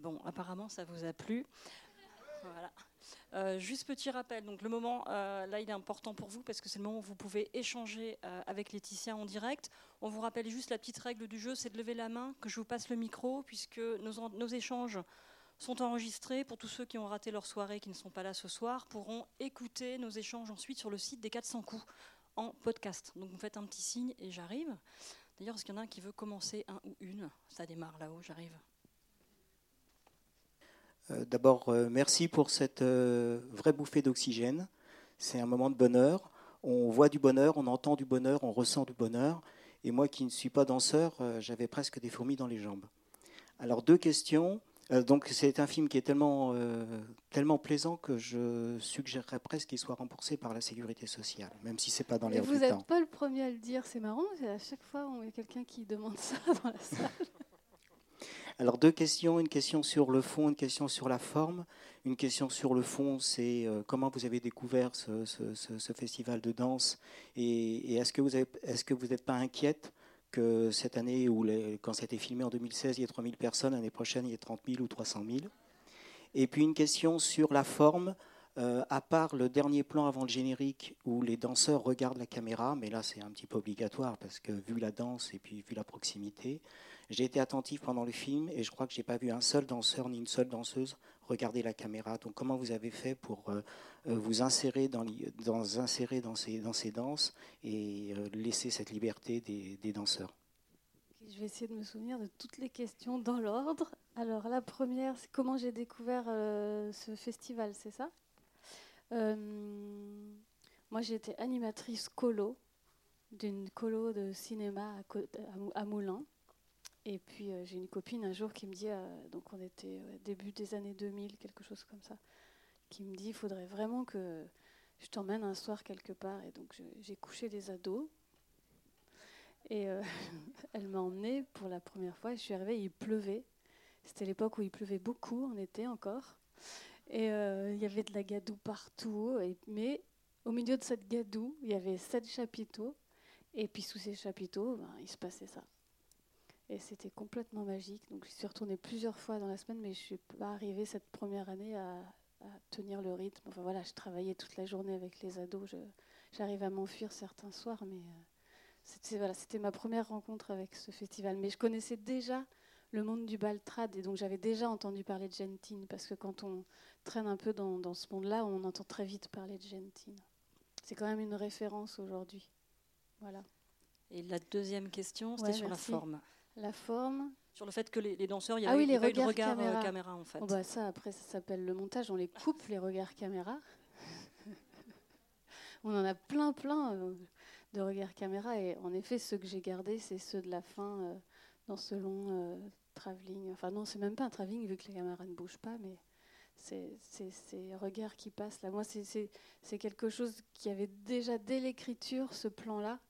Bon, 0.00 0.18
apparemment, 0.24 0.68
ça 0.68 0.84
vous 0.84 1.04
a 1.04 1.12
plu. 1.12 1.44
Voilà. 2.42 2.72
Euh, 3.34 3.58
juste 3.58 3.86
petit 3.86 4.10
rappel, 4.10 4.44
donc 4.44 4.62
le 4.62 4.68
moment 4.68 5.04
euh, 5.08 5.46
là 5.46 5.60
il 5.60 5.68
est 5.68 5.72
important 5.72 6.14
pour 6.14 6.28
vous 6.28 6.42
parce 6.42 6.60
que 6.60 6.68
c'est 6.68 6.78
le 6.78 6.84
moment 6.84 6.98
où 6.98 7.02
vous 7.02 7.14
pouvez 7.14 7.50
échanger 7.54 8.18
euh, 8.24 8.42
avec 8.46 8.72
Laetitia 8.72 9.14
en 9.14 9.26
direct. 9.26 9.70
On 10.00 10.08
vous 10.08 10.20
rappelle 10.20 10.48
juste 10.48 10.70
la 10.70 10.78
petite 10.78 10.98
règle 10.98 11.26
du 11.26 11.38
jeu, 11.38 11.54
c'est 11.54 11.70
de 11.70 11.78
lever 11.78 11.94
la 11.94 12.08
main, 12.08 12.34
que 12.40 12.48
je 12.48 12.56
vous 12.56 12.64
passe 12.64 12.88
le 12.88 12.96
micro 12.96 13.42
puisque 13.42 13.78
nos, 13.78 14.28
nos, 14.30 14.46
échanges 14.46 14.98
sont 15.58 15.82
enregistrés 15.82 16.44
pour 16.44 16.56
tous 16.56 16.68
ceux 16.68 16.86
qui 16.86 16.98
ont 16.98 17.06
raté 17.06 17.30
leur 17.30 17.46
soirée, 17.46 17.78
qui 17.78 17.88
ne 17.88 17.94
sont 17.94 18.10
pas 18.10 18.22
là 18.22 18.32
ce 18.32 18.48
soir, 18.48 18.86
pourront 18.86 19.26
écouter 19.38 19.98
nos 19.98 20.10
échanges 20.10 20.50
ensuite 20.50 20.78
sur 20.78 20.90
le 20.90 20.98
site 20.98 21.20
des 21.20 21.30
400 21.30 21.62
coups 21.62 21.84
en 22.36 22.52
podcast. 22.62 23.12
Donc 23.16 23.30
vous 23.30 23.38
faites 23.38 23.56
un 23.56 23.66
petit 23.66 23.82
signe 23.82 24.14
et 24.18 24.30
j'arrive. 24.30 24.74
D'ailleurs, 25.38 25.56
est-ce 25.56 25.64
qu'il 25.64 25.74
y 25.74 25.78
en 25.78 25.80
a 25.80 25.84
un 25.84 25.86
qui 25.86 26.00
veut 26.00 26.12
commencer 26.12 26.64
un 26.68 26.80
ou 26.84 26.96
une? 27.00 27.30
Ça 27.48 27.66
démarre 27.66 27.98
là-haut, 27.98 28.22
j'arrive. 28.22 28.56
Euh, 31.10 31.24
d'abord, 31.24 31.68
euh, 31.68 31.88
merci 31.90 32.28
pour 32.28 32.50
cette 32.50 32.82
euh, 32.82 33.40
vraie 33.52 33.72
bouffée 33.72 34.02
d'oxygène. 34.02 34.68
C'est 35.18 35.40
un 35.40 35.46
moment 35.46 35.70
de 35.70 35.74
bonheur. 35.74 36.30
On 36.62 36.90
voit 36.90 37.08
du 37.08 37.18
bonheur, 37.18 37.56
on 37.56 37.66
entend 37.66 37.96
du 37.96 38.04
bonheur, 38.04 38.44
on 38.44 38.52
ressent 38.52 38.84
du 38.84 38.92
bonheur. 38.92 39.42
Et 39.82 39.92
moi 39.92 40.08
qui 40.08 40.24
ne 40.24 40.30
suis 40.30 40.50
pas 40.50 40.66
danseur, 40.66 41.14
j'avais 41.38 41.66
presque 41.66 41.98
des 42.00 42.10
fourmis 42.10 42.36
dans 42.36 42.46
les 42.46 42.58
jambes. 42.58 42.84
Alors 43.58 43.82
deux 43.82 43.96
questions. 43.96 44.60
donc 44.90 45.26
c'est 45.28 45.58
un 45.58 45.66
film 45.66 45.88
qui 45.88 45.96
est 45.96 46.02
tellement, 46.02 46.54
tellement 47.30 47.56
plaisant 47.56 47.96
que 47.96 48.18
je 48.18 48.76
suggérerais 48.78 49.38
presque 49.38 49.70
qu'il 49.70 49.78
soit 49.78 49.94
remboursé 49.94 50.36
par 50.36 50.52
la 50.52 50.60
sécurité 50.60 51.06
sociale, 51.06 51.50
même 51.62 51.78
si 51.78 51.90
c'est 51.90 52.04
pas 52.04 52.18
dans 52.18 52.28
les 52.28 52.40
Vous 52.40 52.58
n'êtes 52.58 52.84
pas 52.84 53.00
le 53.00 53.06
premier 53.06 53.44
à 53.44 53.50
le 53.50 53.56
dire, 53.56 53.86
c'est 53.86 54.00
marrant. 54.00 54.26
À 54.46 54.58
chaque 54.58 54.82
fois, 54.82 55.06
on 55.06 55.26
a 55.26 55.30
quelqu'un 55.30 55.64
qui 55.64 55.86
demande 55.86 56.18
ça 56.18 56.36
dans 56.46 56.68
la 56.68 56.78
salle. 56.78 57.08
Alors 58.60 58.76
deux 58.76 58.92
questions, 58.92 59.40
une 59.40 59.48
question 59.48 59.82
sur 59.82 60.10
le 60.10 60.20
fond, 60.20 60.50
une 60.50 60.54
question 60.54 60.86
sur 60.86 61.08
la 61.08 61.18
forme. 61.18 61.64
Une 62.04 62.14
question 62.14 62.50
sur 62.50 62.74
le 62.74 62.82
fond, 62.82 63.18
c'est 63.18 63.64
euh, 63.66 63.82
comment 63.86 64.10
vous 64.10 64.26
avez 64.26 64.38
découvert 64.38 64.90
ce, 64.94 65.92
festival 65.94 66.42
de 66.42 66.52
danse 66.52 67.00
et, 67.36 67.94
est-ce 67.94 68.12
que 68.12 68.20
vous 68.92 69.06
n'êtes 69.06 69.24
pas 69.24 69.32
inquiète 69.32 69.94
que 70.30 70.70
cette 70.72 70.98
année, 70.98 71.26
où 71.30 71.46
quand 71.80 71.94
c'était 71.94 72.18
filmé 72.18 72.44
en 72.44 72.50
2016, 72.50 72.98
il 72.98 73.00
y 73.00 73.04
ait 73.04 73.06
3000 73.06 73.38
personnes, 73.38 73.72
l'année 73.72 73.88
prochaine, 73.88 74.26
il 74.26 74.32
y 74.32 74.34
ait 74.34 74.36
30 74.36 74.60
000 74.68 74.82
ou 74.82 74.88
300 74.88 75.22
000 75.26 75.38
Et 76.34 76.46
puis 76.46 76.62
une 76.62 76.74
question 76.74 77.18
sur 77.18 77.54
la 77.54 77.64
forme. 77.64 78.14
Euh, 78.58 78.84
à 78.90 79.00
part 79.00 79.36
le 79.36 79.48
dernier 79.48 79.84
plan 79.84 80.06
avant 80.06 80.22
le 80.22 80.28
générique 80.28 80.96
où 81.06 81.22
les 81.22 81.36
danseurs 81.36 81.84
regardent 81.84 82.18
la 82.18 82.26
caméra, 82.26 82.74
mais 82.74 82.90
là 82.90 83.00
c'est 83.00 83.22
un 83.22 83.30
petit 83.30 83.46
peu 83.46 83.56
obligatoire 83.56 84.18
parce 84.18 84.40
que 84.40 84.50
vu 84.50 84.80
la 84.80 84.90
danse 84.90 85.32
et 85.32 85.38
puis 85.38 85.62
vu 85.66 85.76
la 85.76 85.84
proximité, 85.84 86.60
j'ai 87.10 87.24
été 87.24 87.40
attentif 87.40 87.80
pendant 87.80 88.04
le 88.04 88.12
film 88.12 88.48
et 88.50 88.62
je 88.62 88.70
crois 88.70 88.86
que 88.86 88.92
j'ai 88.92 89.02
pas 89.02 89.18
vu 89.18 89.30
un 89.30 89.40
seul 89.40 89.66
danseur 89.66 90.08
ni 90.08 90.18
une 90.18 90.26
seule 90.26 90.48
danseuse 90.48 90.96
regarder 91.26 91.62
la 91.62 91.74
caméra. 91.74 92.18
Donc 92.18 92.34
comment 92.34 92.56
vous 92.56 92.70
avez 92.70 92.90
fait 92.90 93.14
pour 93.14 93.50
euh, 93.50 93.62
euh, 94.06 94.16
vous 94.16 94.42
insérer 94.42 94.88
dans, 94.88 95.04
ces, 95.04 96.60
dans 96.60 96.72
ces 96.72 96.90
danses 96.90 97.34
et 97.62 98.14
euh, 98.16 98.28
laisser 98.32 98.70
cette 98.70 98.90
liberté 98.90 99.40
des, 99.40 99.76
des 99.76 99.92
danseurs? 99.92 100.34
Je 101.28 101.38
vais 101.38 101.46
essayer 101.46 101.68
de 101.68 101.74
me 101.74 101.84
souvenir 101.84 102.18
de 102.18 102.26
toutes 102.38 102.58
les 102.58 102.68
questions 102.68 103.18
dans 103.18 103.38
l'ordre. 103.38 103.90
Alors 104.16 104.48
la 104.48 104.60
première, 104.60 105.16
c'est 105.18 105.30
comment 105.30 105.56
j'ai 105.56 105.70
découvert 105.72 106.24
ce 106.24 107.14
festival, 107.14 107.72
c'est 107.74 107.92
ça? 107.92 108.10
Moi 110.90 111.02
j'ai 111.02 111.14
été 111.14 111.36
animatrice 111.38 112.08
colo 112.08 112.56
d'une 113.30 113.70
colo 113.70 114.12
de 114.12 114.32
cinéma 114.32 114.96
à, 115.74 115.80
à 115.80 115.84
Moulins. 115.84 116.24
Et 117.06 117.18
puis 117.18 117.50
euh, 117.50 117.64
j'ai 117.64 117.78
une 117.78 117.88
copine 117.88 118.24
un 118.24 118.32
jour 118.32 118.52
qui 118.52 118.66
me 118.66 118.74
dit, 118.74 118.88
euh, 118.88 119.28
donc 119.28 119.52
on 119.52 119.60
était 119.60 120.00
début 120.24 120.52
des 120.52 120.74
années 120.74 120.94
2000, 120.94 121.36
quelque 121.38 121.64
chose 121.64 121.82
comme 121.84 122.02
ça, 122.02 122.16
qui 122.90 123.04
me 123.04 123.16
dit, 123.16 123.28
il 123.28 123.34
faudrait 123.34 123.66
vraiment 123.66 124.04
que 124.04 124.46
je 124.98 125.06
t'emmène 125.08 125.42
un 125.42 125.54
soir 125.54 125.82
quelque 125.82 126.12
part. 126.12 126.42
Et 126.44 126.52
donc 126.52 126.74
j'ai 127.00 127.16
couché 127.16 127.48
des 127.48 127.70
ados. 127.70 128.06
Et 129.70 129.88
euh, 129.88 130.02
elle 130.72 130.88
m'a 130.88 131.00
emmenée 131.00 131.44
pour 131.54 131.68
la 131.68 131.80
première 131.80 132.16
fois. 132.18 132.32
Et 132.32 132.36
je 132.36 132.42
suis 132.42 132.54
arrivée, 132.54 132.78
il 132.78 132.90
pleuvait. 132.90 133.44
C'était 134.04 134.26
l'époque 134.26 134.58
où 134.58 134.62
il 134.62 134.70
pleuvait 134.70 134.98
beaucoup 134.98 135.46
en 135.46 135.56
été 135.56 135.86
encore. 135.86 136.36
Et 137.12 137.26
il 137.26 137.76
y 137.76 137.86
avait 137.86 138.04
de 138.04 138.14
la 138.14 138.22
gadoue 138.22 138.56
partout. 138.58 139.36
Et, 139.40 139.56
mais 139.66 140.00
au 140.44 140.52
milieu 140.52 140.76
de 140.76 140.84
cette 140.84 141.08
gadoue, 141.08 141.56
il 141.62 141.70
y 141.70 141.74
avait 141.74 141.98
sept 141.98 142.26
chapiteaux. 142.26 142.94
Et 143.54 143.66
puis 143.66 143.82
sous 143.82 143.98
ces 143.98 144.14
chapiteaux, 144.14 144.76
ben, 144.76 144.94
il 145.00 145.08
se 145.08 145.16
passait 145.16 145.48
ça. 145.48 145.64
Et 146.70 146.78
c'était 146.78 147.10
complètement 147.10 147.64
magique. 147.64 148.00
Donc 148.12 148.24
je 148.24 148.30
suis 148.30 148.46
retournée 148.46 148.76
plusieurs 148.76 149.18
fois 149.18 149.40
dans 149.40 149.48
la 149.48 149.56
semaine, 149.56 149.80
mais 149.80 149.92
je 149.92 150.00
ne 150.00 150.04
suis 150.04 150.18
pas 150.38 150.52
arrivée 150.52 150.84
cette 150.84 151.08
première 151.10 151.48
année 151.48 151.76
à, 151.76 151.96
tenir 152.70 153.02
le 153.02 153.12
rythme. 153.12 153.42
Enfin 153.48 153.62
voilà, 153.62 153.82
je 153.82 153.92
travaillais 153.92 154.34
toute 154.34 154.56
la 154.56 154.64
journée 154.64 154.94
avec 154.94 155.20
les 155.20 155.38
ados. 155.38 155.74
J'arrive 156.32 156.62
à 156.62 156.70
m'enfuir 156.70 157.12
certains 157.12 157.50
soirs, 157.50 157.84
mais 157.86 157.98
euh, 157.98 158.22
c'était 158.84 159.18
voilà, 159.18 159.34
ma 159.60 159.72
première 159.72 160.08
rencontre 160.08 160.52
avec 160.52 160.76
ce 160.76 160.92
festival. 160.92 161.36
Mais 161.36 161.50
je 161.50 161.58
connaissais 161.58 161.96
déjà 161.96 162.46
le 162.92 163.02
monde 163.02 163.26
du 163.26 163.36
baltrad 163.36 163.94
et 163.96 164.02
donc 164.02 164.16
j'avais 164.16 164.38
déjà 164.38 164.70
entendu 164.70 165.02
parler 165.02 165.28
de 165.28 165.34
Gentine 165.34 165.86
parce 165.88 166.06
que 166.06 166.14
quand 166.14 166.44
on 166.44 166.64
traîne 167.02 167.26
un 167.26 167.36
peu 167.36 167.52
dans, 167.52 167.80
dans 167.80 167.94
ce 167.94 168.06
monde-là, 168.12 168.46
on 168.46 168.62
entend 168.62 168.84
très 168.84 169.04
vite 169.04 169.26
parler 169.28 169.58
de 169.58 169.64
Gentine. 169.64 170.16
C'est 170.84 170.94
quand 170.94 171.06
même 171.06 171.20
une 171.20 171.34
référence 171.34 171.98
aujourd'hui. 171.98 172.48
Voilà. 173.20 173.42
Et 174.12 174.22
la 174.22 174.38
deuxième 174.38 174.88
question, 174.88 175.36
c'était 175.36 175.52
sur 175.52 175.68
la 175.68 175.76
forme. 175.76 176.20
La 176.60 176.72
forme. 176.72 177.32
Sur 177.54 177.66
le 177.66 177.72
fait 177.72 177.90
que 177.90 178.00
les, 178.00 178.26
danseurs, 178.26 178.58
il 178.58 178.62
y 178.62 178.66
a 178.66 178.70
ah 178.70 178.76
oui, 178.76 178.86
les 178.86 178.98
regards 178.98 179.28
euh, 179.28 179.82
caméra. 179.82 180.14
en 180.14 180.24
fait. 180.24 180.38
Oh, 180.40 180.46
bah 180.46 180.62
ça, 180.62 180.86
après, 180.86 181.12
ça 181.12 181.32
s'appelle 181.32 181.64
le 181.64 181.74
montage. 181.74 182.10
On 182.10 182.16
les 182.16 182.28
coupe, 182.28 182.62
les 182.68 182.78
regards 182.78 183.14
caméra. 183.14 183.58
on 185.84 185.94
en 185.94 186.04
a 186.04 186.14
plein, 186.14 186.52
plein 186.52 186.94
euh, 186.94 187.14
de 187.74 187.80
regards 187.80 188.14
caméra. 188.14 188.58
Et 188.58 188.76
en 188.78 188.92
effet, 188.92 189.18
ceux 189.18 189.36
que 189.36 189.46
j'ai 189.46 189.60
gardés, 189.60 189.98
c'est 189.98 190.18
ceux 190.18 190.40
de 190.40 190.48
la 190.48 190.62
fin 190.62 191.00
euh, 191.00 191.14
dans 191.66 191.76
ce 191.76 191.94
long 191.94 192.60
travelling. 192.94 193.50
Enfin, 193.52 193.70
non, 193.70 193.84
c'est 193.84 193.98
même 193.98 194.14
pas 194.14 194.24
un 194.24 194.30
travelling 194.30 194.66
vu 194.66 194.76
que 194.76 194.86
les 194.88 194.94
caméras 194.94 195.24
ne 195.24 195.34
bougent 195.34 195.58
pas, 195.58 195.76
mais 195.80 195.96
c'est 196.56 196.98
ces 197.08 197.74
regards 197.76 198.16
qui 198.16 198.30
passent 198.30 198.62
là. 198.62 198.70
Moi, 198.70 198.84
c'est 198.84 199.78
quelque 199.78 200.08
chose 200.08 200.42
qui 200.54 200.70
avait 200.70 200.90
déjà 201.04 201.38
dès 201.38 201.60
l'écriture, 201.60 202.32
ce 202.32 202.48
plan-là 202.48 203.00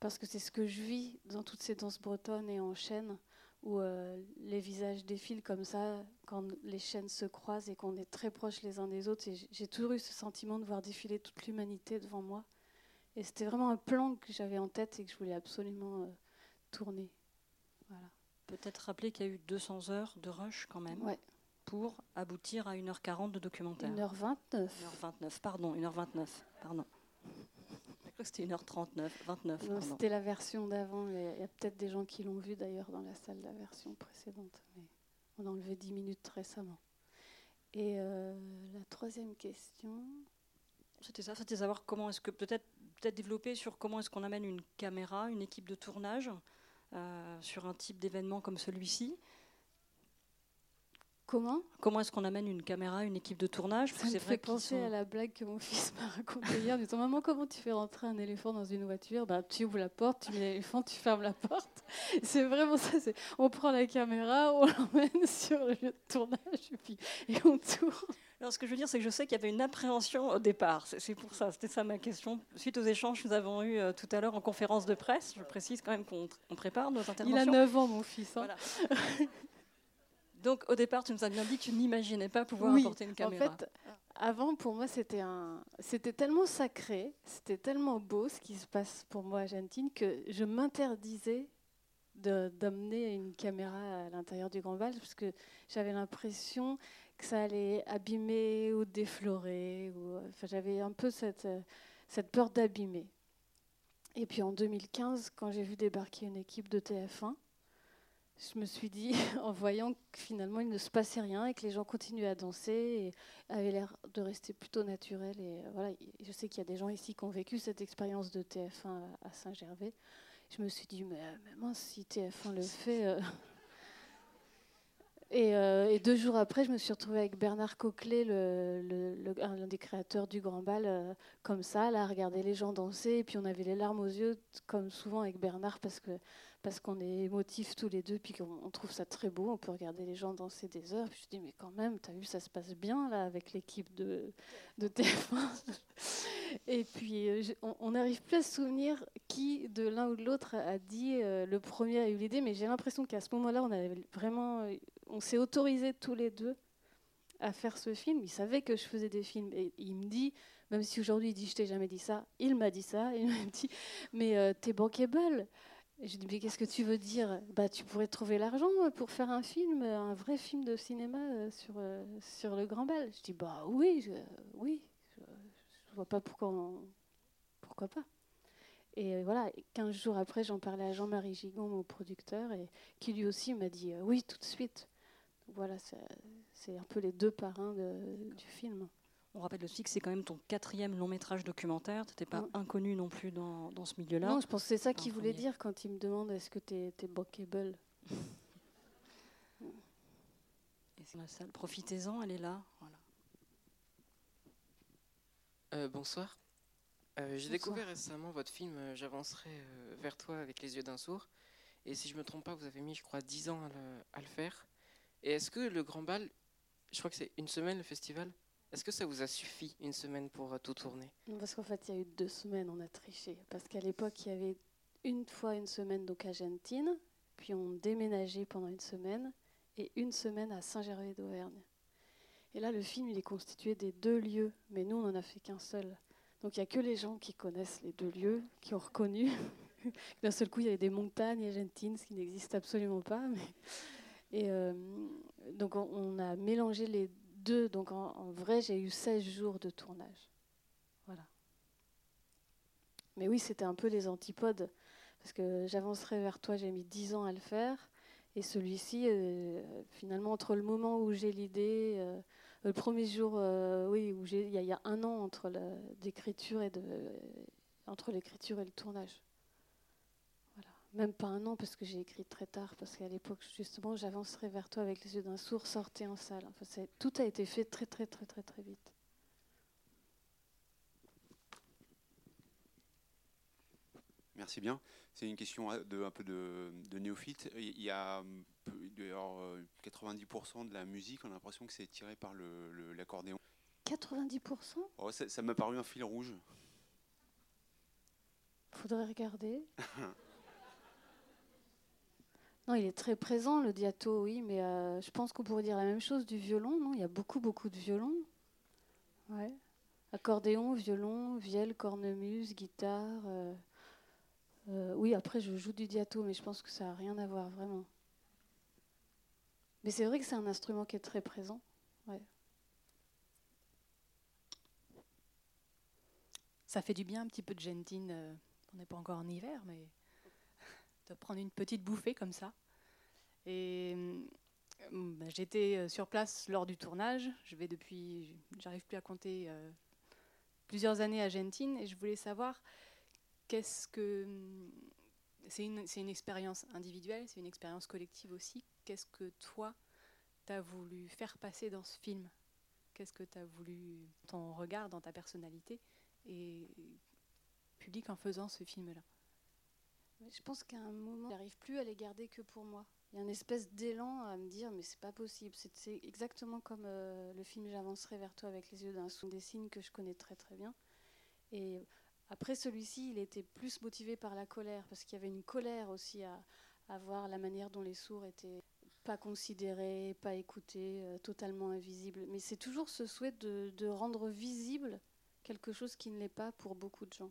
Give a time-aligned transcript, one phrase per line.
[0.00, 3.18] parce que c'est ce que je vis dans toutes ces danses bretonnes et en chaîne,
[3.62, 8.10] où euh, les visages défilent comme ça, quand les chaînes se croisent et qu'on est
[8.10, 9.24] très proches les uns des autres.
[9.50, 12.44] J'ai toujours eu ce sentiment de voir défiler toute l'humanité devant moi.
[13.16, 16.06] Et c'était vraiment un plan que j'avais en tête et que je voulais absolument euh,
[16.70, 17.10] tourner.
[17.88, 18.06] Voilà.
[18.46, 21.16] Peut-être rappeler qu'il y a eu 200 heures de rush quand même.
[21.64, 23.90] Pour aboutir à 1h40 de documentaire.
[23.90, 24.68] 1h29.
[25.02, 26.26] 1h29, pardon, 1h29,
[26.62, 26.86] pardon
[28.28, 29.60] c'était 1h39, 29.
[29.80, 31.08] C'était la version d'avant.
[31.08, 33.94] Il y a peut-être des gens qui l'ont vu d'ailleurs dans la salle, la version
[33.94, 34.62] précédente.
[34.76, 34.84] Mais
[35.38, 36.78] on a enlevé 10 minutes récemment.
[37.72, 38.38] Et euh,
[38.74, 40.04] la troisième question.
[41.00, 42.64] C'était ça, c'était savoir comment est-ce que peut-être
[43.00, 46.30] peut-être développer sur comment est-ce qu'on amène une caméra, une équipe de tournage
[46.94, 49.16] euh, sur un type d'événement comme celui-ci.
[51.28, 54.76] Comment Comment est-ce qu'on amène une caméra, une équipe de tournage Ça me fait penser
[54.76, 58.06] à la blague que mon fils m'a racontée hier, disant Maman, comment tu fais rentrer
[58.06, 59.26] un éléphant dans une voiture?
[59.26, 61.84] Bah, Tu ouvres la porte, tu mets l'éléphant, tu fermes la porte.
[62.22, 62.96] C'est vraiment ça.
[63.38, 64.64] On prend la caméra, on
[64.94, 66.96] l'emmène sur le lieu de tournage et, puis,
[67.28, 67.92] et on tourne.
[68.40, 70.28] Alors, ce que je veux dire, c'est que je sais qu'il y avait une appréhension
[70.30, 70.86] au départ.
[70.86, 72.40] C'est pour ça, c'était ça ma question.
[72.56, 75.34] Suite aux échanges que nous avons eus euh, tout à l'heure en conférence de presse,
[75.36, 77.36] je précise quand même qu'on prépare nos interventions.
[77.36, 78.34] Il a 9 ans, mon fils.
[78.36, 78.46] Hein.
[78.46, 78.56] Voilà.
[80.42, 83.14] Donc au départ, tu nous as bien dit que tu n'imaginais pas pouvoir apporter une
[83.14, 83.46] caméra.
[83.46, 83.70] En fait,
[84.14, 89.06] avant, pour moi, c'était un, c'était tellement sacré, c'était tellement beau ce qui se passe
[89.08, 91.48] pour moi à Argentine que je m'interdisais
[92.16, 95.32] d'amener une caméra à l'intérieur du grand bal parce que
[95.68, 96.76] j'avais l'impression
[97.16, 99.92] que ça allait abîmer ou déflorer.
[99.94, 101.46] Ou, enfin, j'avais un peu cette,
[102.08, 103.06] cette peur d'abîmer.
[104.16, 107.34] Et puis en 2015, quand j'ai vu débarquer une équipe de TF1,
[108.38, 109.12] je me suis dit,
[109.42, 112.34] en voyant que finalement il ne se passait rien et que les gens continuaient à
[112.34, 113.14] danser et
[113.48, 115.40] avaient l'air de rester plutôt naturels.
[115.40, 115.90] Et voilà,
[116.20, 119.02] je sais qu'il y a des gens ici qui ont vécu cette expérience de TF1
[119.22, 119.92] à Saint-Gervais.
[120.50, 121.20] Je me suis dit, mais,
[121.60, 123.06] mais si TF1 le fait.
[123.06, 123.20] Euh,
[125.34, 130.26] euh, et, deux jours après, je me suis retrouvée avec Bernard Coquelet, l'un des créateurs
[130.26, 133.18] du Grand Bal, euh, comme ça, à regarder les gens danser.
[133.18, 136.12] Et puis on avait les larmes aux yeux, comme souvent avec Bernard, parce que
[136.62, 139.50] parce qu'on est émotifs tous les deux, puis qu'on trouve ça très beau.
[139.50, 141.08] On peut regarder les gens danser des heures.
[141.08, 143.52] Puis je dis, mais quand même, tu as vu, ça se passe bien là avec
[143.52, 144.32] l'équipe de,
[144.78, 145.80] de TF1.
[146.66, 147.42] Et puis, euh,
[147.80, 151.58] on n'arrive plus à se souvenir qui de l'un ou de l'autre a dit, le
[151.58, 154.66] premier a eu l'idée, mais j'ai l'impression qu'à ce moment-là, on vraiment
[155.08, 156.56] on s'est autorisé tous les deux
[157.40, 158.20] à faire ce film.
[158.22, 160.32] Il savait que je faisais des films et il me dit,
[160.70, 163.14] même si aujourd'hui il dit je t'ai jamais dit ça, il m'a dit ça.
[163.16, 163.68] Il m'a dit
[164.12, 165.46] mais euh, t'es bankable.
[166.00, 167.40] Et je dis mais qu'est-ce que tu veux dire?
[167.56, 171.50] Bah tu pourrais trouver l'argent pour faire un film, un vrai film de cinéma euh,
[171.50, 173.10] sur euh, sur le Grand Bal.
[173.12, 174.08] Je dis bah oui,
[174.54, 174.80] oui,
[175.16, 175.22] je,
[175.88, 176.52] je, vois pas pourquoi
[177.60, 178.04] pourquoi pas.
[178.94, 182.68] Et voilà, 15 jours après, j'en parlais à Jean-Marie Gigon, mon producteur, et
[183.00, 184.88] qui lui aussi m'a dit oui, tout de suite
[185.54, 185.76] voilà,
[186.52, 188.88] c'est un peu les deux parrains du film.
[189.34, 192.06] On rappelle aussi que c'est quand même ton quatrième long métrage documentaire.
[192.06, 194.28] Tu n'étais pas inconnu non plus dans, dans ce milieu-là.
[194.28, 196.58] Non, je pense que c'est ça qu'il voulait dire quand il me demande est-ce que
[196.58, 197.76] tu es, es bookable.
[201.52, 202.62] Profitez-en, elle est là.
[202.80, 202.98] Voilà.
[205.74, 206.38] Euh, bonsoir.
[207.18, 209.50] Euh, j'ai découvert récemment votre film euh, J'avancerai
[210.00, 211.28] vers toi avec les yeux d'un sourd.
[211.84, 213.68] Et si je ne me trompe pas, vous avez mis, je crois, 10 ans
[214.12, 214.66] à le faire.
[215.22, 216.28] Et est-ce que le Grand Bal,
[216.92, 218.30] je crois que c'est une semaine le festival,
[218.72, 221.10] est-ce que ça vous a suffi une semaine pour euh, tout tourner?
[221.26, 223.36] Non, parce qu'en fait, il y a eu deux semaines, on a triché.
[223.48, 224.56] Parce qu'à l'époque, il y avait
[225.04, 226.96] une fois une semaine donc à Gentine,
[227.36, 229.32] puis on déménageait pendant une semaine,
[229.78, 231.60] et une semaine à Saint-Gervais d'Auvergne.
[232.54, 235.22] Et là, le film, il est constitué des deux lieux, mais nous, on n'en a
[235.22, 235.96] fait qu'un seul.
[236.42, 239.30] Donc il n'y a que les gens qui connaissent les deux lieux, qui ont reconnu.
[240.22, 243.22] D'un seul coup, il y avait des montagnes à Gentine, ce qui n'existe absolument pas.
[244.32, 244.72] Et euh,
[245.52, 247.10] donc on, a mélangé les
[247.70, 250.30] Donc en, vrai, j'ai eu 16 jours de tournage.
[251.06, 251.22] Voilà.
[253.16, 254.70] Mais oui, c'était un peu les antipodes.
[255.22, 257.90] Parce que j'avancerai vers toi, j'ai mis 10 ans à le faire.
[258.36, 262.20] Et celui-ci, euh, finalement, entre le moment où j'ai l'idée, euh,
[262.62, 263.34] le premier jour,
[263.88, 265.50] oui, où il y, a un an entre
[266.02, 266.70] l'écriture et
[268.64, 269.22] le tournage
[270.94, 274.48] même pas un an parce que j'ai écrit très tard, parce qu'à l'époque, justement, j'avancerai
[274.48, 276.44] vers toi avec les yeux d'un sourd, sortez en salle.
[276.60, 278.92] Enfin, tout a été fait très, très, très, très, très vite.
[284.36, 284.80] Merci bien.
[285.14, 287.50] C'est une question de, un peu de, néophyte.
[287.56, 288.22] Il y a
[289.82, 292.32] 90% de la musique, on a l'impression que c'est tiré par
[292.96, 293.38] l'accordéon.
[293.90, 296.32] Le, 90% oh, Ça m'a paru un fil rouge.
[298.70, 299.64] Faudrait regarder.
[302.68, 305.78] Non, il est très présent, le diato, oui, mais euh, je pense qu'on pourrait dire
[305.78, 306.92] la même chose du violon, non?
[306.92, 308.12] Il y a beaucoup, beaucoup de violons.
[310.12, 313.22] Accordéon, violon, vielle, cornemuse, guitare.
[313.24, 313.54] Euh,
[314.68, 317.26] euh, oui, après, je joue du diato, mais je pense que ça n'a rien à
[317.26, 317.84] voir, vraiment.
[319.82, 321.60] Mais c'est vrai que c'est un instrument qui est très présent.
[326.66, 328.14] Ça fait du bien un petit peu de gentine.
[328.74, 329.88] on n'est pas encore en hiver, mais
[331.08, 332.52] de prendre une petite bouffée comme ça.
[333.46, 334.20] Et euh,
[334.92, 337.28] bah, j'étais euh, sur place lors du tournage.
[337.44, 339.70] Je vais depuis, j'arrive plus à compter, euh,
[340.66, 342.60] plusieurs années à Gentine et je voulais savoir
[343.48, 344.26] qu'est-ce que.
[345.50, 348.62] C'est une, une, expérience individuelle, c'est une expérience collective aussi.
[348.84, 349.74] Qu'est-ce que toi,
[350.44, 352.28] tu as voulu faire passer dans ce film?
[352.92, 355.80] Qu'est-ce que tu as voulu, ton regard, dans ta personnalité
[356.26, 356.68] et
[357.78, 359.00] public en faisant ce film-là?
[360.30, 362.84] Je pense qu'à un moment, j'arrive plus à les garder que pour moi.
[363.12, 365.54] Il y a une espèce d'élan à me dire, mais c'est pas possible.
[365.54, 369.40] C'est exactement comme euh, le film J'avancerai vers toi avec les yeux d'un son des
[369.40, 370.74] signes que je connais très très bien.
[371.52, 371.86] Et
[372.30, 375.88] après celui-ci, il était plus motivé par la colère, parce qu'il y avait une colère
[375.88, 376.42] aussi à,
[376.88, 378.62] à, voir la manière dont les sourds étaient
[379.04, 382.26] pas considérés, pas écoutés, euh, totalement invisibles.
[382.28, 385.00] Mais c'est toujours ce souhait de rendre visible
[385.42, 387.30] quelque chose qui ne l'est pas pour beaucoup de gens.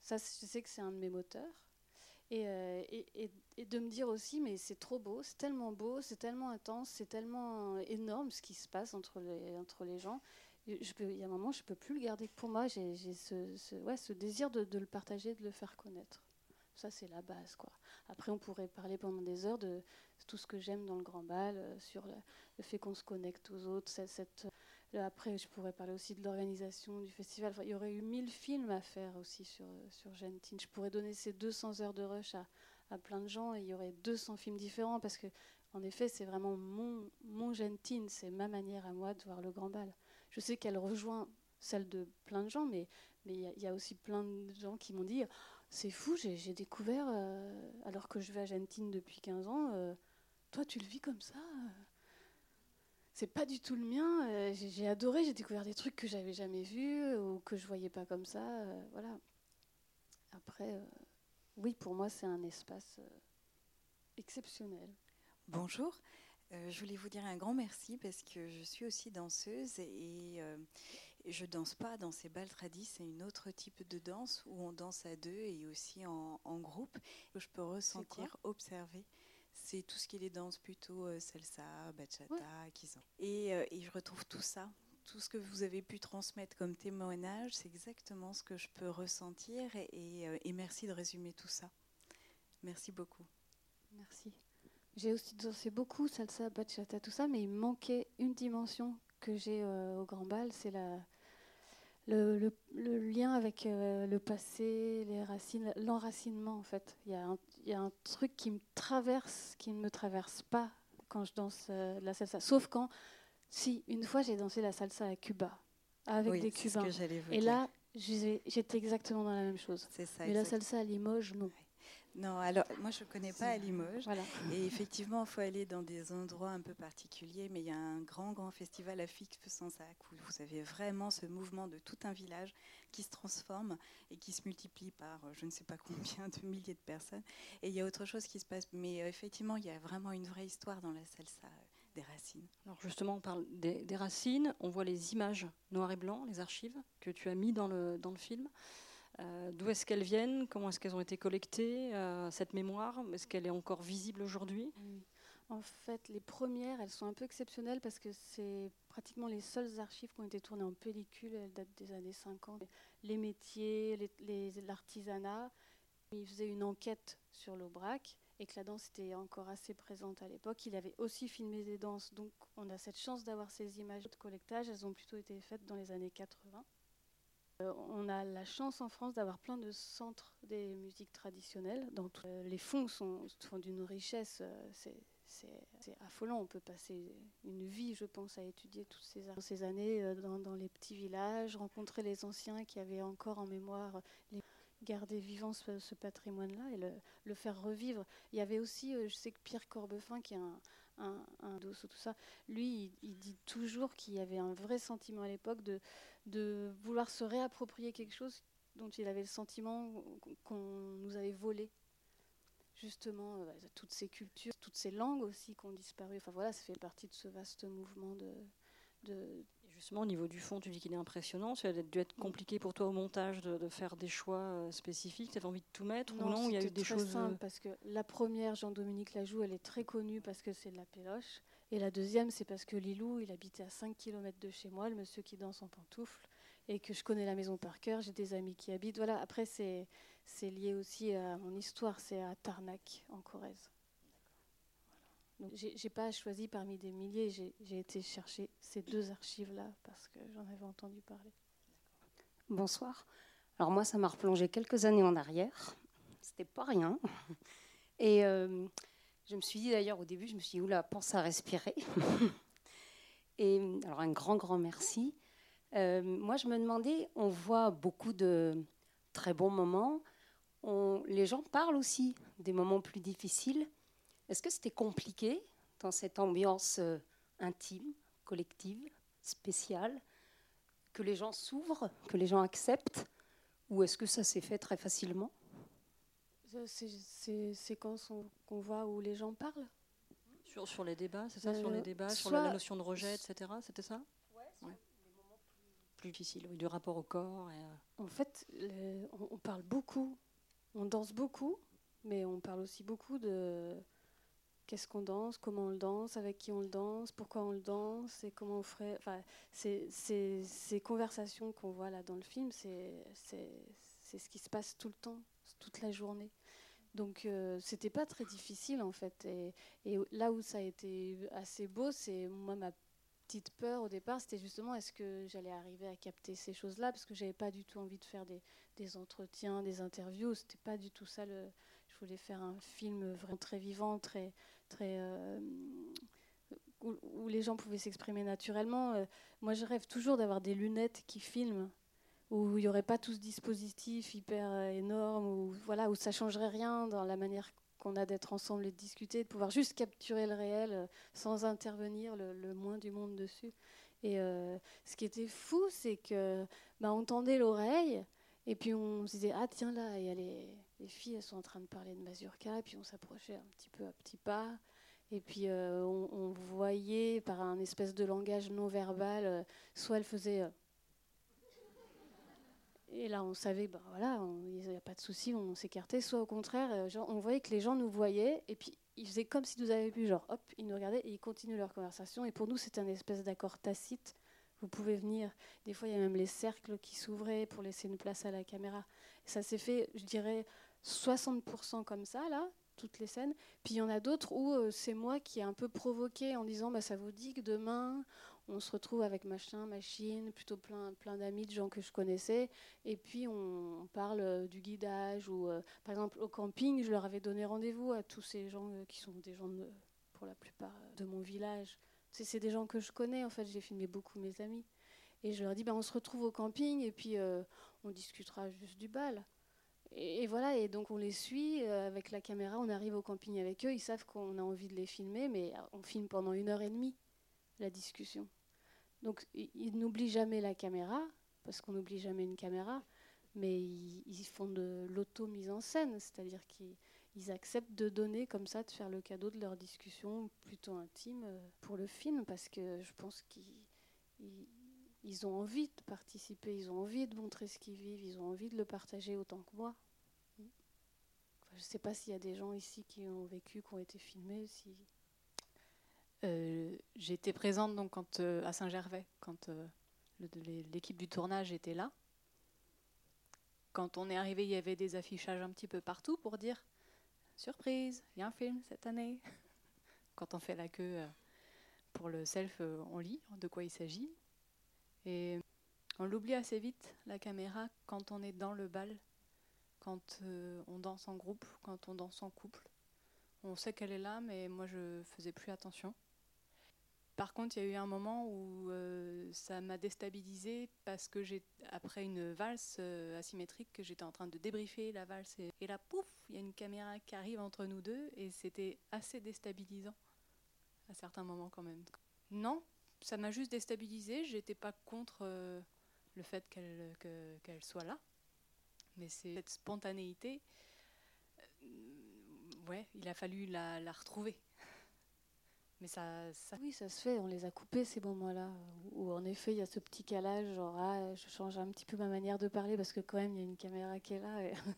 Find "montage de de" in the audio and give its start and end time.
222.92-223.68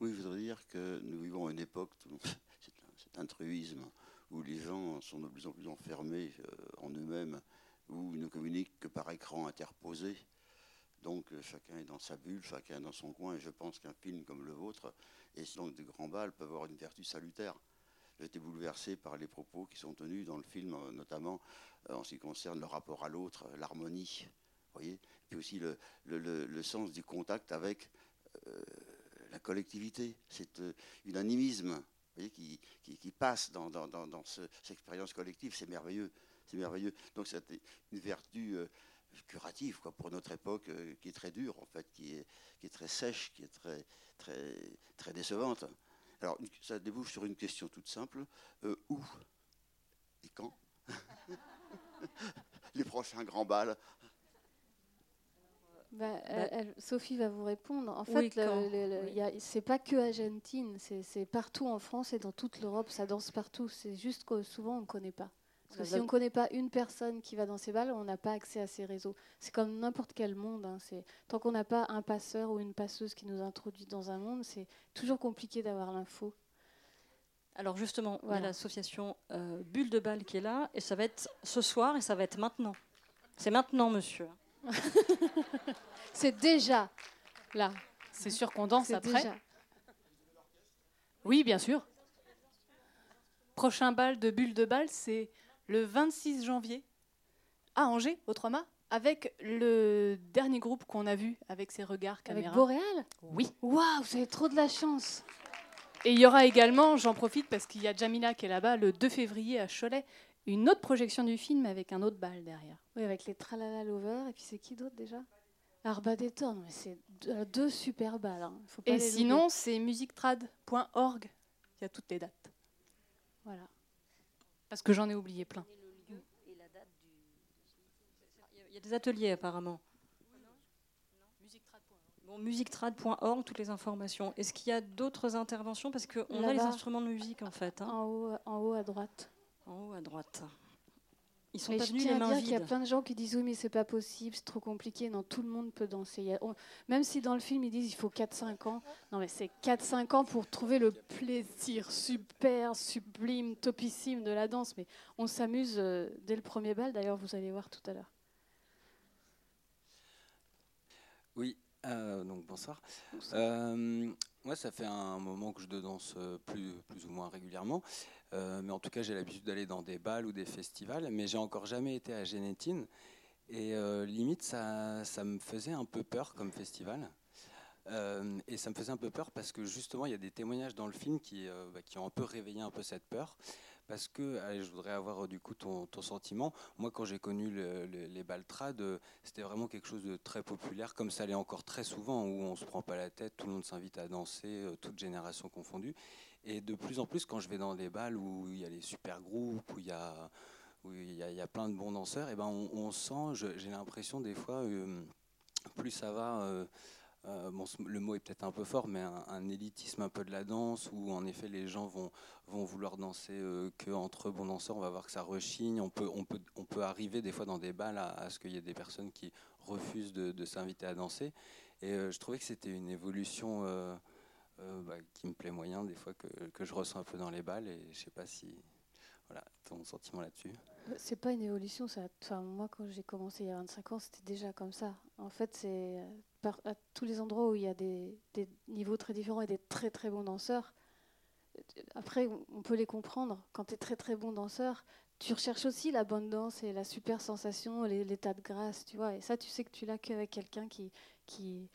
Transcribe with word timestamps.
oui, 0.00 0.10
je 0.14 0.16
voudrais 0.22 0.40
dire 0.40 0.66
que 0.68 1.00
nous 1.04 1.20
vivons 1.22 1.48
une 1.48 1.60
époque, 1.60 1.94
c'est 2.98 3.18
un, 3.18 3.24
truisme, 3.24 3.88
où 4.30 4.42
les 4.42 4.58
gens 4.58 5.00
sont 5.00 5.20
de 5.20 5.28
plus 5.28 5.46
en 5.46 5.52
plus 5.52 5.68
enfermés 5.68 6.32
euh, 6.40 6.66
en 6.78 6.90
eux-mêmes, 6.90 7.40
où 7.88 8.12
ils 8.14 8.20
ne 8.20 8.26
communiquent 8.26 8.78
que 8.78 8.88
par 8.88 9.10
écran 9.10 9.46
interposé. 9.46 10.16
Donc 11.02 11.32
euh, 11.32 11.40
chacun 11.40 11.78
est 11.78 11.84
dans 11.84 11.98
sa 11.98 12.16
bulle, 12.16 12.42
chacun 12.42 12.78
est 12.78 12.82
dans 12.82 12.92
son 12.92 13.12
coin, 13.12 13.36
et 13.36 13.40
je 13.40 13.50
pense 13.50 13.78
qu'un 13.78 13.94
film 13.94 14.24
comme 14.24 14.44
le 14.44 14.52
vôtre, 14.52 14.92
et 15.36 15.44
donc 15.56 15.74
de 15.74 15.82
grands 15.82 16.08
balles, 16.08 16.32
peut 16.32 16.44
avoir 16.44 16.66
une 16.66 16.76
vertu 16.76 17.04
salutaire. 17.04 17.54
J'ai 18.18 18.26
été 18.26 18.40
bouleversé 18.40 18.96
par 18.96 19.16
les 19.16 19.28
propos 19.28 19.66
qui 19.66 19.78
sont 19.78 19.94
tenus 19.94 20.26
dans 20.26 20.36
le 20.36 20.42
film, 20.42 20.74
euh, 20.74 20.90
notamment 20.90 21.40
euh, 21.88 21.94
en 21.94 22.02
ce 22.02 22.10
qui 22.10 22.18
concerne 22.18 22.58
le 22.58 22.66
rapport 22.66 23.04
à 23.04 23.08
l'autre, 23.08 23.46
euh, 23.46 23.56
l'harmonie, 23.56 24.26
voyez, 24.74 24.98
puis 25.28 25.36
aussi 25.36 25.60
le, 25.60 26.62
sens 26.62 26.90
du 26.90 27.04
contact 27.04 27.52
avec 27.52 27.90
la 29.30 29.38
collectivité, 29.38 30.16
cet 30.28 30.62
unanimisme 31.04 31.82
voyez, 32.18 32.30
qui, 32.30 32.58
qui, 32.96 33.10
passe 33.10 33.50
dans, 33.50 33.70
dans, 33.70 33.88
dans, 33.88 34.24
cette 34.24 34.70
expérience 34.70 35.12
collective, 35.12 35.54
c'est 35.54 35.68
merveilleux, 35.68 36.12
c'est 36.46 36.56
merveilleux. 36.56 36.94
Donc 37.14 37.26
c'est 37.26 37.42
une 37.92 37.98
vertu 37.98 38.56
curative 39.26 39.78
quoi, 39.80 39.92
pour 39.92 40.10
notre 40.10 40.32
époque 40.32 40.70
qui 41.00 41.08
est 41.08 41.12
très 41.12 41.30
dure, 41.30 41.58
en 41.60 41.66
fait, 41.66 41.90
qui 41.92 42.16
est, 42.16 42.26
qui 42.58 42.66
est 42.66 42.70
très 42.70 42.88
sèche, 42.88 43.32
qui 43.32 43.44
est 43.44 43.48
très, 43.48 43.84
très, 44.16 44.54
très 44.96 45.12
décevante. 45.12 45.64
Alors, 46.20 46.38
ça 46.60 46.78
débouche 46.78 47.12
sur 47.12 47.24
une 47.24 47.36
question 47.36 47.68
toute 47.68 47.88
simple. 47.88 48.24
Euh, 48.64 48.76
où 48.88 49.00
et 50.24 50.28
quand 50.30 50.56
Les 52.74 52.84
prochains 52.84 53.22
grands 53.24 53.44
balles 53.44 53.76
bah, 55.92 56.20
Sophie 56.78 57.16
va 57.16 57.28
vous 57.28 57.44
répondre. 57.44 57.96
En 57.96 58.04
fait, 58.04 58.32
c'est 59.38 59.60
pas 59.60 59.78
que 59.78 59.96
Argentine, 59.96 60.76
c'est 60.78 61.26
partout 61.26 61.66
en 61.66 61.78
France 61.78 62.12
et 62.12 62.18
dans 62.18 62.32
toute 62.32 62.60
l'Europe, 62.60 62.90
ça 62.90 63.06
danse 63.06 63.30
partout. 63.30 63.68
C'est 63.68 63.94
juste 63.94 64.24
que 64.24 64.42
souvent 64.42 64.78
on 64.78 64.80
ne 64.82 64.86
connaît 64.86 65.12
pas. 65.12 65.30
Parce 65.68 65.80
que 65.80 65.84
si 65.84 66.00
on 66.00 66.04
ne 66.04 66.08
connaît 66.08 66.30
pas 66.30 66.48
une 66.50 66.70
personne 66.70 67.20
qui 67.20 67.36
va 67.36 67.44
dans 67.44 67.58
ces 67.58 67.72
balles, 67.72 67.92
on 67.92 68.04
n'a 68.04 68.16
pas 68.16 68.32
accès 68.32 68.60
à 68.60 68.66
ces 68.66 68.86
réseaux. 68.86 69.14
C'est 69.38 69.52
comme 69.52 69.78
n'importe 69.78 70.12
quel 70.14 70.34
monde. 70.34 70.64
Hein. 70.64 70.78
Tant 71.28 71.38
qu'on 71.38 71.52
n'a 71.52 71.64
pas 71.64 71.86
un 71.90 72.00
passeur 72.00 72.50
ou 72.50 72.58
une 72.58 72.72
passeuse 72.72 73.14
qui 73.14 73.26
nous 73.26 73.42
introduit 73.42 73.84
dans 73.84 74.10
un 74.10 74.18
monde, 74.18 74.44
c'est 74.44 74.66
toujours 74.94 75.18
compliqué 75.18 75.62
d'avoir 75.62 75.92
l'info. 75.92 76.34
Alors 77.54 77.76
justement, 77.76 78.20
il 78.22 78.30
y 78.30 78.32
a 78.34 78.40
l'association 78.40 79.16
euh, 79.32 79.62
Bulle 79.64 79.90
de 79.90 79.98
Balle 79.98 80.24
qui 80.24 80.36
est 80.36 80.40
là, 80.40 80.70
et 80.74 80.80
ça 80.80 80.94
va 80.94 81.04
être 81.04 81.28
ce 81.42 81.60
soir 81.60 81.96
et 81.96 82.00
ça 82.00 82.14
va 82.14 82.22
être 82.22 82.38
maintenant. 82.38 82.74
C'est 83.36 83.50
maintenant, 83.50 83.90
monsieur. 83.90 84.28
c'est 86.12 86.36
déjà 86.36 86.90
là. 87.54 87.72
C'est 88.12 88.30
sûr 88.30 88.52
qu'on 88.52 88.66
danse 88.66 88.90
après. 88.90 89.30
Oui, 91.24 91.44
bien 91.44 91.58
sûr. 91.58 91.86
Prochain 93.54 93.92
bal 93.92 94.18
de 94.18 94.30
Bulle 94.30 94.54
de 94.54 94.64
Balle, 94.64 94.88
c'est 94.88 95.30
le 95.66 95.84
26 95.84 96.44
janvier 96.44 96.84
à 97.74 97.86
Angers, 97.86 98.18
au 98.26 98.34
3 98.34 98.50
avec 98.90 99.34
le 99.40 100.16
dernier 100.32 100.60
groupe 100.60 100.84
qu'on 100.84 101.06
a 101.06 101.14
vu 101.14 101.36
avec 101.48 101.72
ses 101.72 101.84
regards 101.84 102.22
caméra. 102.22 102.48
Avec 102.48 102.56
Boréal 102.56 103.04
Oui. 103.22 103.50
Waouh, 103.62 104.02
vous 104.02 104.16
avez 104.16 104.26
trop 104.26 104.48
de 104.48 104.56
la 104.56 104.68
chance. 104.68 105.24
Et 106.04 106.12
il 106.12 106.18
y 106.18 106.26
aura 106.26 106.44
également, 106.46 106.96
j'en 106.96 107.12
profite 107.12 107.48
parce 107.48 107.66
qu'il 107.66 107.82
y 107.82 107.88
a 107.88 107.94
Jamila 107.94 108.32
qui 108.32 108.46
est 108.46 108.48
là-bas, 108.48 108.76
le 108.76 108.92
2 108.92 109.08
février 109.08 109.60
à 109.60 109.66
Cholet, 109.66 110.04
une 110.52 110.68
autre 110.68 110.80
projection 110.80 111.24
du 111.24 111.36
film 111.36 111.66
avec 111.66 111.92
un 111.92 112.02
autre 112.02 112.16
bal 112.16 112.42
derrière. 112.42 112.76
Oui, 112.96 113.04
avec 113.04 113.26
les 113.26 113.34
Tralala 113.34 113.84
Lover. 113.84 114.24
Et 114.28 114.32
puis 114.32 114.42
c'est 114.42 114.58
qui 114.58 114.74
d'autre 114.74 114.96
déjà? 114.96 115.22
Arba 115.84 116.16
des 116.16 116.32
mais 116.56 116.70
c'est 116.70 116.98
deux 117.52 117.70
super 117.70 118.18
balles. 118.18 118.42
Hein. 118.42 118.60
et 118.84 118.98
sinon, 118.98 119.48
c'est 119.48 119.78
musictrad.org. 119.78 121.30
Il 121.80 121.84
y 121.84 121.86
a 121.86 121.88
toutes 121.88 122.10
les 122.10 122.18
dates. 122.18 122.52
Voilà. 123.44 123.62
Parce 124.68 124.82
que 124.82 124.92
j'en 124.92 125.08
ai 125.08 125.14
oublié 125.14 125.44
plein. 125.44 125.64
Il 128.70 128.74
y 128.74 128.76
a 128.76 128.80
des 128.80 128.92
ateliers 128.92 129.30
apparemment. 129.30 129.80
Bon, 132.26 132.38
musictrad.org, 132.38 133.44
toutes 133.44 133.58
les 133.58 133.70
informations. 133.70 134.34
Est-ce 134.36 134.52
qu'il 134.52 134.68
y 134.68 134.72
a 134.72 134.82
d'autres 134.82 135.36
interventions? 135.36 135.90
Parce 135.90 136.06
qu'on 136.06 136.44
a 136.44 136.52
les 136.52 136.60
instruments 136.60 137.00
de 137.00 137.06
musique 137.06 137.42
en 137.42 137.50
fait. 137.50 137.80
Hein. 137.80 137.88
En, 137.88 138.04
haut, 138.04 138.36
en 138.44 138.58
haut 138.58 138.72
à 138.74 138.82
droite. 138.82 139.30
En 139.68 139.88
haut 139.88 139.92
à 139.92 140.00
droite. 140.00 140.42
Ils 141.54 141.60
sont 141.60 141.76
pas 141.76 141.84
venus 141.84 142.04
les 142.04 142.14
mains 142.14 142.34
vides. 142.34 142.46
Il 142.46 142.52
y 142.52 142.56
a 142.56 142.60
plein 142.60 142.80
de 142.80 142.84
gens 142.84 143.00
qui 143.00 143.14
disent 143.14 143.36
oui 143.36 143.42
mais 143.42 143.54
c'est 143.54 143.70
pas 143.70 143.84
possible, 143.84 144.36
c'est 144.36 144.44
trop 144.44 144.60
compliqué. 144.60 145.08
Non, 145.08 145.22
tout 145.22 145.42
le 145.42 145.48
monde 145.48 145.72
peut 145.72 145.86
danser. 145.86 146.36
même 146.88 147.04
si 147.04 147.20
dans 147.20 147.34
le 147.34 147.40
film 147.40 147.64
ils 147.64 147.70
disent 147.70 147.90
il 147.90 147.96
faut 147.96 148.10
4-5 148.10 148.68
ans. 148.68 148.82
Non 149.12 149.18
mais 149.18 149.28
c'est 149.28 149.50
4-5 149.62 150.14
ans 150.14 150.24
pour 150.24 150.46
trouver 150.46 150.78
le 150.78 150.92
plaisir 150.92 151.90
super, 151.90 152.76
sublime, 152.76 153.56
topissime 153.56 154.24
de 154.24 154.30
la 154.30 154.48
danse. 154.48 154.76
Mais 154.76 154.86
on 155.16 155.26
s'amuse 155.26 155.76
euh, 155.78 156.10
dès 156.26 156.36
le 156.36 156.42
premier 156.42 156.74
bal. 156.74 156.92
D'ailleurs 156.92 157.16
vous 157.16 157.34
allez 157.34 157.50
voir 157.50 157.70
tout 157.70 157.82
à 157.90 157.94
l'heure. 157.94 158.10
Oui, 161.34 161.56
euh, 161.86 162.24
donc 162.24 162.44
bonsoir. 162.46 162.82
Euh, 163.32 164.10
moi, 164.44 164.56
ça 164.56 164.70
fait 164.70 164.84
un 164.84 165.18
moment 165.18 165.52
que 165.52 165.62
je 165.62 165.66
danse 165.66 166.14
euh, 166.16 166.38
plus, 166.46 166.72
plus 166.88 167.06
ou 167.06 167.10
moins 167.10 167.28
régulièrement. 167.28 167.82
Mais 168.32 168.70
en 168.70 168.78
tout 168.78 168.90
cas, 168.90 169.02
j'ai 169.02 169.14
l'habitude 169.14 169.44
d'aller 169.44 169.66
dans 169.66 169.82
des 169.82 169.98
balles 169.98 170.26
ou 170.26 170.32
des 170.32 170.44
festivals. 170.44 171.08
Mais 171.10 171.26
j'ai 171.26 171.38
encore 171.38 171.66
jamais 171.66 171.96
été 171.96 172.12
à 172.12 172.24
Génétine. 172.24 172.86
Et 173.48 173.74
limite, 174.06 174.42
ça, 174.42 175.04
ça, 175.04 175.24
me 175.24 175.38
faisait 175.38 175.72
un 175.72 175.84
peu 175.84 176.02
peur 176.02 176.34
comme 176.34 176.52
festival. 176.52 177.10
et 178.46 178.56
ça 178.56 178.70
me 178.70 178.74
faisait 178.74 178.92
un 178.92 178.96
peu 178.98 179.10
peur 179.10 179.30
parce 179.30 179.52
que 179.52 179.64
justement, 179.64 180.06
il 180.06 180.12
y 180.12 180.14
a 180.14 180.18
des 180.18 180.30
témoignages 180.30 180.74
dans 180.74 180.86
le 180.86 180.92
film 180.92 181.20
qui, 181.20 181.46
bah, 181.72 181.80
qui 181.82 181.98
ont 181.98 182.06
un 182.06 182.10
peu 182.10 182.24
réveillé 182.24 182.60
un 182.60 182.70
peu 182.70 182.82
cette 182.82 183.04
peur 183.04 183.36
parce 183.88 184.06
que 184.06 184.38
je 184.62 184.70
voudrais 184.70 184.92
avoir 184.92 185.26
du 185.26 185.40
coup 185.40 185.54
ton, 185.54 185.88
sentiment. 186.00 186.52
Moi, 186.76 186.90
quand 186.92 187.04
j'ai 187.04 187.18
connu 187.18 187.50
les 187.50 188.22
baltrades, 188.22 188.80
euh, 188.80 188.98
c'était 189.24 189.42
vraiment 189.42 189.66
quelque 189.66 189.88
chose 189.88 190.04
de 190.04 190.16
très 190.16 190.42
populaire, 190.42 190.94
comme 190.94 191.10
ça 191.10 191.26
l'est 191.26 191.34
encore 191.34 191.64
très 191.64 191.82
souvent, 191.82 192.24
où 192.24 192.42
on 192.42 192.54
se 192.54 192.64
prend 192.64 192.82
pas 192.82 192.96
la 192.96 193.10
tête, 193.10 193.32
tout 193.36 193.46
le 193.46 193.54
monde 193.54 193.64
s'invite 193.64 193.98
à 193.98 194.06
danser, 194.06 194.62
euh, 194.62 194.76
toutes 194.76 194.98
générations 194.98 195.48
confondues. 195.48 195.94
Et 196.50 196.62
de 196.62 196.74
plus 196.74 196.98
en 196.98 197.04
plus, 197.04 197.26
quand 197.26 197.40
je 197.40 197.48
vais 197.48 197.58
dans 197.58 197.74
des 197.74 197.90
balles 197.90 198.16
où 198.16 198.48
il 198.48 198.58
y 198.58 198.64
a 198.64 198.70
les 198.70 198.80
super 198.80 199.20
groupes, 199.20 199.70
où 199.74 199.78
il 199.78 199.86
y 199.86 199.90
a 199.90 200.30
où 200.84 200.92
il 200.92 201.14
y, 201.14 201.40
a, 201.40 201.46
plein 201.48 201.68
de 201.68 201.74
bons 201.74 201.90
danseurs, 201.90 202.30
et 202.30 202.36
ben 202.36 202.46
on, 202.46 202.90
sent, 202.92 203.34
j'ai 203.56 203.68
l'impression 203.68 204.20
des 204.20 204.32
fois, 204.32 204.62
euh, 204.62 205.02
plus 205.76 205.90
ça 205.90 206.12
va, 206.12 206.40
euh, 207.28 207.50
le 207.84 208.00
mot 208.00 208.14
est 208.14 208.20
peut-être 208.20 208.44
un 208.44 208.52
peu 208.52 208.64
fort, 208.64 208.88
mais 208.88 209.00
un, 209.00 209.48
élitisme 209.48 210.02
un 210.02 210.08
peu 210.08 210.24
de 210.24 210.30
la 210.30 210.44
danse, 210.44 210.88
où 210.92 211.12
en 211.12 211.26
effet 211.26 211.48
les 211.48 211.66
gens 211.66 211.86
vont, 211.86 212.10
vont 212.46 212.64
vouloir 212.64 212.96
danser 212.96 213.34
euh, 213.34 213.70
que 213.76 213.90
bons 214.30 214.46
danseurs. 214.46 214.76
On 214.76 214.80
va 214.80 214.90
voir 214.90 215.04
que 215.04 215.10
ça 215.10 215.22
rechigne. 215.22 215.80
On 215.80 215.90
peut, 215.90 216.08
on 216.14 216.24
peut, 216.24 216.40
on 216.56 216.64
peut 216.64 216.82
arriver 216.82 217.20
des 217.20 217.32
fois 217.32 217.44
dans 217.44 217.58
des 217.58 217.72
balles 217.72 217.98
à, 217.98 218.30
ce 218.30 218.38
qu'il 218.38 218.52
y 218.52 218.56
ait 218.56 218.62
des 218.62 218.74
personnes 218.74 219.10
qui 219.12 219.32
refusent 219.66 220.12
de, 220.12 220.44
s'inviter 220.44 220.86
à 220.86 220.94
danser. 220.94 221.32
Et 221.82 221.92
euh, 221.92 222.10
je 222.10 222.18
trouvais 222.18 222.38
que 222.38 222.44
c'était 222.44 222.70
une 222.70 222.88
évolution 222.88 223.64
bah, 224.58 224.96
qui 225.14 225.26
me 225.26 225.34
plaît 225.34 225.50
moyen, 225.50 225.84
des 225.84 225.94
fois 225.94 226.14
que, 226.14 226.64
je 226.64 226.74
ressens 226.74 227.00
un 227.00 227.04
peu 227.04 227.18
dans 227.18 227.30
les 227.30 227.42
balles. 227.42 227.68
Et 227.68 227.92
je 227.92 227.98
sais 228.04 228.10
pas 228.10 228.26
si. 228.26 228.62
Voilà, 229.28 229.44
ton 229.64 229.84
sentiment 229.84 230.22
là-dessus. 230.22 230.52
C'est 230.96 231.16
pas 231.16 231.32
une 231.32 231.42
évolution, 231.42 231.86
ça. 231.86 232.08
Moi, 232.40 232.66
quand 232.70 232.88
j'ai 232.88 233.02
commencé 233.02 233.44
il 233.44 233.48
y 233.48 233.50
a 233.50 233.58
25 233.58 233.92
ans, 233.92 233.98
c'était 233.98 234.22
déjà 234.22 234.54
comme 234.54 234.72
ça. 234.72 234.94
En 235.18 235.28
fait, 235.28 235.54
c'est 235.54 236.02
à 236.64 236.74
tous 236.94 237.04
les 237.04 237.20
endroits 237.20 237.50
où 237.50 237.54
il 237.54 237.62
y 237.62 237.66
a 237.66 237.74
des, 237.74 238.18
niveaux 238.68 238.96
très 238.96 239.12
différents 239.12 239.40
et 239.40 239.46
des 239.46 239.58
très 239.58 239.90
très 239.90 240.10
bons 240.10 240.24
danseurs, 240.24 240.72
après 241.94 242.28
on 242.52 242.62
peut 242.62 242.74
les 242.74 242.86
comprendre. 242.86 243.44
Quand 243.52 243.66
tu 243.66 243.74
es 243.74 243.76
très 243.76 243.96
très 243.96 244.16
bon 244.16 244.32
danseur, 244.32 244.84
tu 245.18 245.32
recherches 245.32 245.64
aussi 245.64 245.90
la 245.90 246.04
bonne 246.04 246.30
danse 246.30 246.62
et 246.62 246.72
la 246.72 246.84
super 246.84 247.20
sensation, 247.20 247.82
l'état 247.84 248.34
de 248.34 248.40
grâce, 248.40 248.84
tu 248.84 248.96
vois. 248.96 249.16
Et 249.16 249.20
ça, 249.20 249.36
tu 249.36 249.48
sais 249.48 249.64
que 249.64 249.70
tu 249.70 249.84
l'as 249.84 249.98
qu'avec 249.98 250.30
quelqu'un 250.30 250.68
qui, 250.68 250.92
qui, 251.26 251.68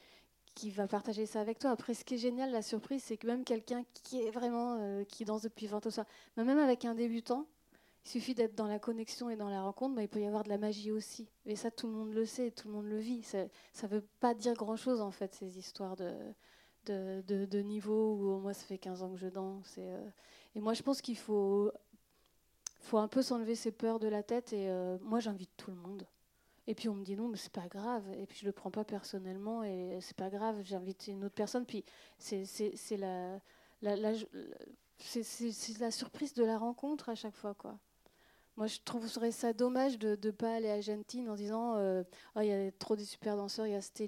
qui 0.56 0.70
va 0.70 0.88
partager 0.88 1.26
ça 1.26 1.42
avec 1.42 1.60
toi. 1.60 1.72
Après, 1.72 1.94
ce 1.94 2.04
qui 2.06 2.16
est 2.16 2.18
génial, 2.18 2.52
la 2.52 2.62
surprise, 2.62 3.04
c'est 3.04 3.18
que 3.18 3.28
même 3.28 3.44
quelqu'un 3.44 3.84
qui 4.04 4.22
est 4.22 4.32
vraiment, 4.32 4.78
euh, 4.80 5.04
qui 5.04 5.26
danse 5.26 5.42
depuis 5.42 5.68
20 5.68 5.86
ans, 5.88 6.06
même 6.38 6.60
avec 6.60 6.86
un 6.86 6.96
débutant, 6.96 7.48
il 8.06 8.10
suffit 8.10 8.36
d'être 8.36 8.56
dans 8.56 8.68
la 8.68 8.80
connexion 8.80 9.30
et 9.30 9.36
dans 9.36 9.50
la 9.50 9.62
rencontre, 9.62 9.96
mais 9.96 10.04
il 10.04 10.10
peut 10.10 10.20
y 10.20 10.26
avoir 10.26 10.44
de 10.44 10.50
la 10.50 10.58
magie 10.58 10.92
aussi. 10.92 11.30
Et 11.46 11.56
ça, 11.56 11.72
tout 11.72 11.88
le 11.88 11.94
monde 11.94 12.14
le 12.14 12.26
sait, 12.26 12.52
tout 12.52 12.68
le 12.68 12.74
monde 12.74 12.86
le 12.86 12.98
vit. 12.98 13.24
Ça 13.24 13.48
ne 13.84 13.88
veut 13.88 14.06
pas 14.20 14.34
dire 14.34 14.54
grand-chose, 14.54 15.00
en 15.02 15.12
fait, 15.12 15.34
ces 15.34 15.58
histoires 15.58 15.96
de, 15.96 17.62
niveau 17.62 18.16
où 18.16 18.40
moi, 18.40 18.54
ça 18.54 18.66
fait 18.66 18.78
15 18.78 19.04
ans 19.04 19.12
que 19.12 19.18
je 19.18 19.28
danse. 19.28 19.78
Et, 19.78 19.94
euh, 19.94 20.10
et 20.56 20.60
moi, 20.60 20.74
je 20.74 20.84
pense 20.84 21.02
qu'il 21.02 21.18
faut, 21.18 21.72
faut 22.82 22.98
un 22.98 23.08
peu 23.08 23.22
s'enlever 23.22 23.56
ses 23.56 23.72
peurs 23.72 24.00
de 24.00 24.08
la 24.08 24.22
tête. 24.22 24.52
Et 24.52 24.70
euh, 24.70 24.98
moi, 25.02 25.20
j'invite 25.20 25.52
tout 25.56 25.72
le 25.72 25.78
monde. 25.78 26.06
Et 26.68 26.76
puis 26.76 26.88
on 26.90 26.96
me 26.96 27.04
dit 27.04 27.16
non, 27.16 27.28
mais 27.28 27.38
c'est 27.38 27.52
pas 27.52 27.68
grave. 27.68 28.04
Et 28.18 28.26
puis 28.26 28.40
je 28.40 28.46
le 28.46 28.52
prends 28.52 28.72
pas 28.72 28.86
personnellement 28.86 29.64
et 29.64 29.98
c'est 30.02 30.16
pas 30.16 30.30
grave. 30.30 30.62
J'invite 30.64 31.08
une 31.08 31.26
autre 31.26 31.36
personne. 31.36 31.66
Puis 31.66 31.84
c'est 32.18 32.98
la, 32.98 33.40
la, 33.82 34.14
surprise 35.92 36.34
de 36.34 36.44
la 36.44 36.58
rencontre 36.58 37.10
à 37.10 37.16
chaque 37.16 37.36
fois, 37.36 37.54
quoi. 37.54 37.78
Moi, 38.56 38.68
je 38.68 38.78
trouverais 38.86 39.32
ça 39.32 39.52
dommage 39.52 39.98
de 39.98 40.18
ne 40.24 40.32
pas 40.32 40.56
aller 40.56 40.70
à 40.70 40.76
Argentine 40.76 41.28
en 41.28 41.36
disant 41.36 41.76
euh, 41.78 42.04
oh, 42.36 42.42
il 42.42 42.48
y 42.48 42.54
a 42.54 42.72
trop 42.74 42.96
de 42.96 43.02
super 43.04 43.36
danseurs, 43.36 43.66
il 43.66 43.74
y 43.74 43.76
a 43.76 43.82
cet. 43.82 44.02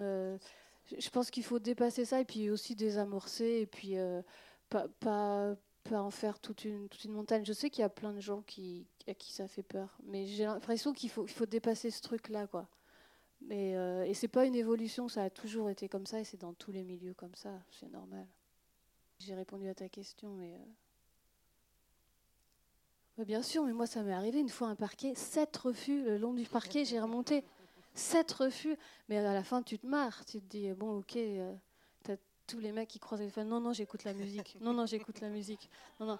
Euh. 0.00 0.38
je 0.98 1.10
pense 1.10 1.30
qu'il 1.30 1.44
faut 1.44 1.58
dépasser 1.58 2.06
ça 2.06 2.20
et 2.20 2.24
puis 2.24 2.48
aussi 2.48 2.74
désamorcer 2.74 3.60
et 3.60 3.66
puis 3.66 3.98
euh, 3.98 4.22
pas, 4.70 5.54
pas, 5.84 6.02
en 6.02 6.10
faire 6.10 6.38
toute 6.38 6.64
une, 6.64 6.88
montagne. 7.08 7.44
Je 7.44 7.52
sais 7.52 7.70
qu'il 7.70 7.82
y 7.82 7.84
a 7.84 7.88
plein 7.88 8.12
de 8.12 8.20
gens 8.20 8.42
qui, 8.42 8.86
à 9.06 9.14
qui 9.14 9.32
ça 9.32 9.48
fait 9.48 9.62
peur, 9.62 9.98
mais 10.04 10.26
j'ai 10.26 10.44
l'impression 10.44 10.92
qu'il 10.92 11.10
faut, 11.10 11.26
il 11.26 11.32
faut 11.32 11.46
dépasser 11.46 11.90
ce 11.90 12.02
truc-là. 12.02 12.46
quoi. 12.46 12.68
Mais, 13.42 13.72
et 14.06 14.14
c'est 14.14 14.28
pas 14.28 14.44
une 14.44 14.54
évolution, 14.54 15.08
ça 15.08 15.24
a 15.24 15.30
toujours 15.30 15.70
été 15.70 15.88
comme 15.88 16.06
ça 16.06 16.20
et 16.20 16.24
c'est 16.24 16.36
dans 16.36 16.52
tous 16.52 16.72
les 16.72 16.84
milieux 16.84 17.14
comme 17.14 17.34
ça, 17.34 17.50
c'est 17.70 17.90
normal. 17.90 18.26
J'ai 19.18 19.34
répondu 19.34 19.68
à 19.68 19.74
ta 19.74 19.88
question, 19.88 20.34
mais. 20.34 20.58
Bien 23.26 23.42
sûr, 23.42 23.64
mais 23.64 23.74
moi, 23.74 23.86
ça 23.86 24.02
m'est 24.02 24.14
arrivé 24.14 24.40
une 24.40 24.48
fois 24.48 24.68
un 24.68 24.74
parquet, 24.74 25.14
sept 25.14 25.54
refus 25.58 26.04
le 26.04 26.16
long 26.16 26.32
du 26.32 26.44
parquet, 26.44 26.86
j'ai 26.86 27.00
remonté. 27.00 27.44
Sept 27.94 28.32
refus. 28.32 28.76
Mais 29.08 29.18
à 29.18 29.34
la 29.34 29.42
fin, 29.42 29.62
tu 29.62 29.78
te 29.78 29.86
marres. 29.86 30.24
Tu 30.24 30.40
te 30.40 30.46
dis, 30.46 30.72
bon, 30.72 30.98
ok, 30.98 31.16
euh, 31.16 31.54
tous 32.50 32.58
les 32.58 32.72
mecs 32.72 32.88
qui 32.88 32.98
croisent 32.98 33.22
les 33.22 33.30
fans. 33.30 33.44
Non, 33.44 33.60
non, 33.60 33.72
j'écoute 33.72 34.04
la 34.04 34.12
musique. 34.12 34.56
Non, 34.60 34.72
non, 34.72 34.86
j'écoute 34.86 35.20
la 35.20 35.28
musique. 35.28 35.70
Non, 36.00 36.06
non. 36.06 36.18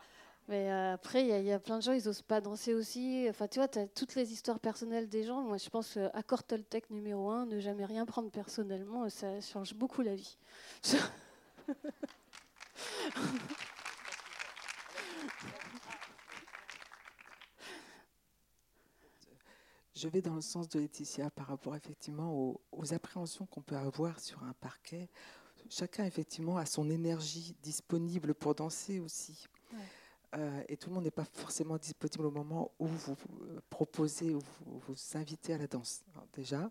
Mais 0.49 0.71
euh, 0.71 0.95
après, 0.95 1.23
il 1.23 1.45
y, 1.45 1.53
a 1.53 1.59
plein 1.59 1.79
de 1.79 1.83
gens, 1.83 1.93
ils 1.93 2.09
osent 2.09 2.23
pas 2.23 2.41
danser 2.41 2.75
aussi. 2.75 3.27
Enfin, 3.29 3.47
tu 3.47 3.59
vois, 3.59 3.69
tu 3.69 3.79
as 3.79 3.87
toutes 3.87 4.15
les 4.15 4.33
histoires 4.33 4.59
personnelles 4.59 5.09
des 5.09 5.25
gens. 5.25 5.43
Moi, 5.43 5.59
je 5.59 5.69
pense, 5.69 5.97
euh, 5.97 6.09
accord 6.15 6.43
Toltec 6.43 6.91
numéro 6.91 7.31
un, 7.31 7.47
ne 7.47 7.61
jamais 7.61 7.85
rien 7.85 8.07
prendre 8.07 8.31
personnellement, 8.31 9.09
ça 9.09 9.41
change 9.41 9.75
beaucoup 9.75 10.03
la 10.03 10.15
vie. 10.15 10.37
Je 20.01 20.09
vais 20.09 20.23
dans 20.23 20.35
le 20.35 20.41
sens 20.41 20.67
de 20.71 20.81
Laetitia 20.81 21.29
par 21.29 21.47
rapport 21.49 21.77
effectivement 21.77 22.59
aux, 22.73 22.95
appréhensions 22.95 23.45
qu'on 23.45 23.61
peut 23.61 23.77
avoir 23.77 24.19
sur 24.19 24.43
un 24.45 24.55
parquet. 24.55 25.11
Chacun 25.71 26.05
effectivement 26.05 26.59
a 26.59 26.67
son 26.67 26.91
énergie 26.91 27.55
disponible 27.63 28.35
pour 28.35 28.55
danser 28.55 29.01
aussi. 29.01 29.47
euh, 30.37 30.63
et 30.69 30.77
tout 30.77 30.91
le 30.91 30.97
monde 30.97 31.05
n'est 31.05 31.11
pas 31.11 31.25
forcément 31.25 31.79
disponible 31.79 32.27
au 32.27 32.31
moment 32.31 32.73
où 32.79 32.87
vous 32.87 33.17
proposez, 33.71 34.35
ou 34.35 34.41
vous, 34.41 34.81
vous 34.81 34.95
invitez 35.15 35.55
à 35.55 35.59
la 35.59 35.67
danse, 35.69 36.03
déjà. 36.35 36.71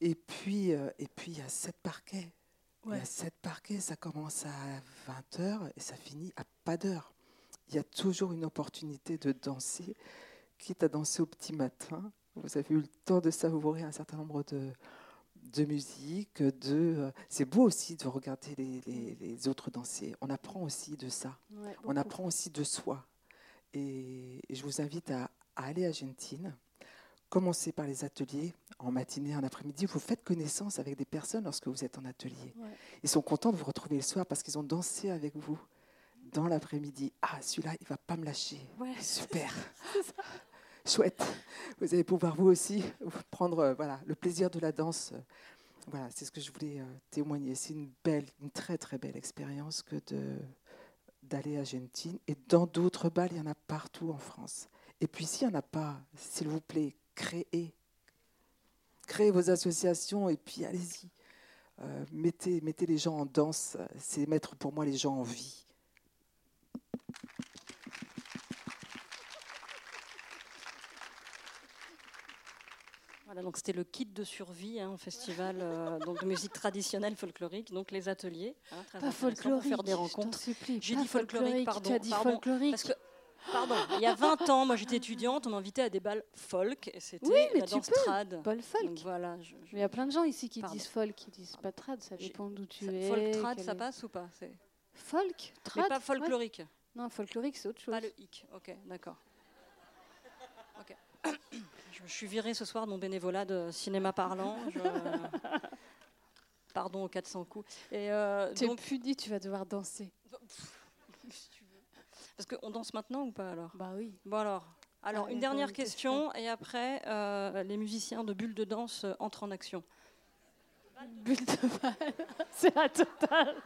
Et 0.00 0.14
puis, 0.14 0.70
et 0.70 1.08
puis, 1.16 1.32
il 1.32 1.38
y 1.38 1.42
a 1.42 1.48
sept 1.48 1.76
parquets. 1.82 2.32
Il 2.86 2.92
y 2.92 3.00
a 3.00 3.04
sept 3.04 3.34
parquets, 3.42 3.80
ça 3.80 3.96
commence 3.96 4.46
à 4.46 4.80
20h 5.08 5.72
et 5.76 5.80
ça 5.80 5.96
finit 5.96 6.32
à 6.36 6.44
pas 6.64 6.76
d'heure. 6.76 7.12
Il 7.68 7.74
y 7.74 7.78
a 7.78 7.84
toujours 7.84 8.32
une 8.32 8.44
opportunité 8.44 9.18
de 9.18 9.32
danser, 9.32 9.96
quitte 10.58 10.82
à 10.84 10.88
danser 10.88 11.20
au 11.20 11.26
petit 11.26 11.52
matin. 11.52 12.12
Vous 12.36 12.56
avez 12.56 12.74
eu 12.74 12.78
le 12.78 12.86
temps 13.04 13.20
de 13.20 13.30
savourer 13.30 13.82
un 13.82 13.92
certain 13.92 14.16
nombre 14.16 14.42
de, 14.44 14.72
de 15.52 15.64
musique, 15.64 16.42
de. 16.42 16.94
Euh, 16.98 17.10
c'est 17.28 17.44
beau 17.44 17.62
aussi 17.62 17.96
de 17.96 18.06
regarder 18.06 18.54
les, 18.56 19.48
autres 19.48 19.70
danser. 19.70 20.14
On 20.20 20.30
apprend 20.30 20.62
aussi 20.62 20.96
de 20.96 21.08
ça. 21.08 21.38
On 21.84 21.96
apprend 21.96 22.24
aussi 22.24 22.50
de 22.50 22.64
soi. 22.64 23.06
Et, 23.74 24.40
je 24.50 24.62
vous 24.62 24.80
invite 24.80 25.10
à, 25.10 25.30
aller 25.56 25.86
à 25.86 25.92
Gentine. 25.92 26.54
Commencez 27.28 27.72
par 27.72 27.86
les 27.86 28.04
ateliers 28.04 28.54
en 28.78 28.90
matinée, 28.90 29.36
en 29.36 29.42
après-midi. 29.42 29.84
Vous 29.84 29.98
faites 29.98 30.24
connaissance 30.24 30.78
avec 30.78 30.96
des 30.96 31.04
personnes 31.04 31.44
lorsque 31.44 31.68
vous 31.68 31.84
êtes 31.84 31.98
en 31.98 32.04
atelier. 32.04 32.54
Ils 33.02 33.08
sont 33.08 33.20
contents 33.20 33.52
de 33.52 33.56
vous 33.56 33.66
retrouver 33.66 33.96
le 33.96 34.02
soir 34.02 34.24
parce 34.24 34.42
qu'ils 34.42 34.58
ont 34.58 34.62
dansé 34.62 35.10
avec 35.10 35.36
vous 35.36 35.60
dans 36.32 36.46
l'après-midi. 36.46 37.12
Ah, 37.22 37.40
celui-là, 37.42 37.74
il 37.80 37.86
va 37.86 37.96
pas 37.96 38.16
me 38.16 38.24
lâcher. 38.24 38.60
Super. 39.00 39.52
chouette. 40.88 41.22
Vous 41.80 41.92
allez 41.92 42.04
pouvoir 42.04 42.34
vous 42.34 42.46
aussi 42.46 42.82
prendre 43.30 43.58
euh, 43.60 43.74
voilà, 43.74 44.00
le 44.06 44.14
plaisir 44.14 44.50
de 44.50 44.58
la 44.58 44.72
danse. 44.72 45.12
Voilà, 45.88 46.08
c'est 46.10 46.24
ce 46.24 46.30
que 46.30 46.40
je 46.40 46.50
voulais 46.50 46.80
euh, 46.80 46.84
témoigner. 47.10 47.54
C'est 47.54 47.74
une 47.74 47.90
belle, 48.04 48.26
une 48.40 48.50
très 48.50 48.78
très 48.78 48.98
belle 48.98 49.16
expérience 49.16 49.82
que 49.82 49.96
de 50.08 50.36
d'aller 51.22 51.58
à 51.58 51.64
Gentine. 51.64 52.18
Et 52.26 52.36
dans 52.48 52.66
d'autres 52.66 53.10
balles, 53.10 53.28
il 53.32 53.36
y 53.36 53.40
en 53.40 53.46
a 53.46 53.54
partout 53.54 54.10
en 54.10 54.16
France. 54.16 54.68
Et 55.00 55.06
puis 55.06 55.26
s'il 55.26 55.46
n'y 55.46 55.54
en 55.54 55.58
a 55.58 55.62
pas, 55.62 56.00
s'il 56.16 56.48
vous 56.48 56.60
plaît, 56.60 56.96
créez. 57.14 57.74
Créez 59.06 59.30
vos 59.30 59.50
associations 59.50 60.30
et 60.30 60.38
puis 60.38 60.64
allez-y. 60.64 61.10
Euh, 61.80 62.04
mettez, 62.12 62.62
mettez 62.62 62.86
les 62.86 62.96
gens 62.96 63.18
en 63.18 63.26
danse. 63.26 63.76
C'est 63.98 64.26
mettre 64.26 64.56
pour 64.56 64.72
moi 64.72 64.86
les 64.86 64.96
gens 64.96 65.16
en 65.16 65.22
vie. 65.22 65.67
Donc 73.42 73.56
c'était 73.56 73.72
le 73.72 73.84
kit 73.84 74.06
de 74.06 74.24
survie 74.24 74.80
hein, 74.80 74.90
au 74.90 74.96
festival 74.96 75.56
euh, 75.60 75.98
donc 76.00 76.20
de 76.20 76.26
musique 76.26 76.52
traditionnelle 76.52 77.16
folklorique, 77.16 77.72
donc 77.72 77.90
les 77.90 78.08
ateliers. 78.08 78.56
Hein, 78.72 79.00
pas 79.00 79.10
folklorique, 79.10 79.62
pour 79.62 79.68
faire 79.68 79.82
des 79.82 79.94
rencontres. 79.94 80.38
J'ai 80.80 80.96
dit 80.96 81.06
folklorique, 81.06 81.66
pardon. 81.66 81.88
Tu 81.88 81.94
as 81.94 81.98
dit 81.98 82.10
folklorique. 82.10 82.70
Parce 82.72 82.84
que, 82.84 82.92
pardon, 83.52 83.74
il 83.96 84.00
y 84.00 84.06
a 84.06 84.14
20 84.14 84.48
ans, 84.50 84.66
moi 84.66 84.76
j'étais 84.76 84.96
étudiante, 84.96 85.46
on 85.46 85.50
m'invitait 85.50 85.82
à 85.82 85.90
des 85.90 86.00
balles 86.00 86.24
folk 86.34 86.90
et 86.92 87.00
c'était 87.00 87.50
la 87.54 87.66
danse 87.66 87.90
trad. 87.90 88.42
Ball 88.42 88.62
folk. 88.62 88.98
voilà. 89.02 89.36
il 89.72 89.78
y 89.78 89.82
a 89.82 89.88
plein 89.88 90.06
de 90.06 90.12
gens 90.12 90.24
ici 90.24 90.48
qui 90.48 90.62
disent 90.62 90.86
folk, 90.86 91.14
qui 91.14 91.30
disent 91.30 91.56
pas 91.56 91.72
trad, 91.72 92.02
ça 92.02 92.16
dépend 92.16 92.48
d'où 92.48 92.66
tu 92.66 92.86
es. 92.86 93.08
Folk 93.08 93.30
trad, 93.42 93.60
ça 93.60 93.74
passe 93.74 94.02
ou 94.02 94.08
pas 94.08 94.28
Folk, 94.94 95.54
trad. 95.62 95.84
Mais 95.84 95.88
pas 95.88 96.00
folklorique. 96.00 96.62
Non, 96.96 97.08
folklorique 97.08 97.56
c'est 97.56 97.68
autre 97.68 97.80
chose. 97.80 97.92
Pas 97.92 98.00
le 98.00 98.12
hic, 98.18 98.44
ok, 98.52 98.76
d'accord. 98.86 99.16
Ok. 100.80 100.96
Je 102.06 102.12
suis 102.12 102.26
virée 102.26 102.54
ce 102.54 102.64
soir 102.64 102.86
de 102.86 102.90
mon 102.90 102.98
bénévolat 102.98 103.44
de 103.44 103.70
cinéma 103.70 104.12
parlant. 104.12 104.56
Pardon 106.74 107.04
aux 107.04 107.08
400 107.08 107.44
coups. 107.44 107.68
Et 107.90 108.10
euh, 108.10 108.52
tu 108.54 108.64
es 108.64 108.76
puni, 108.76 109.16
tu 109.16 109.30
vas 109.30 109.38
devoir 109.38 109.66
danser. 109.66 110.10
Parce 112.36 112.46
qu'on 112.46 112.70
danse 112.70 112.94
maintenant 112.94 113.22
ou 113.22 113.32
pas 113.32 113.50
alors? 113.50 113.70
Bah 113.74 113.92
oui. 113.96 114.14
Bon 114.24 114.36
alors, 114.36 114.64
alors 115.02 115.28
une 115.28 115.40
dernière 115.40 115.72
question, 115.72 116.32
et 116.34 116.48
après 116.48 117.02
euh, 117.06 117.62
les 117.62 117.76
musiciens 117.76 118.24
de 118.24 118.32
Bulle 118.32 118.54
de 118.54 118.64
danse 118.64 119.04
euh, 119.04 119.14
entrent 119.18 119.42
en 119.42 119.50
action. 119.50 119.82
Bulle 121.24 121.36
de 121.36 121.78
balle, 121.82 122.14
c'est 122.52 122.74
la 122.74 122.88
totale. 122.88 123.56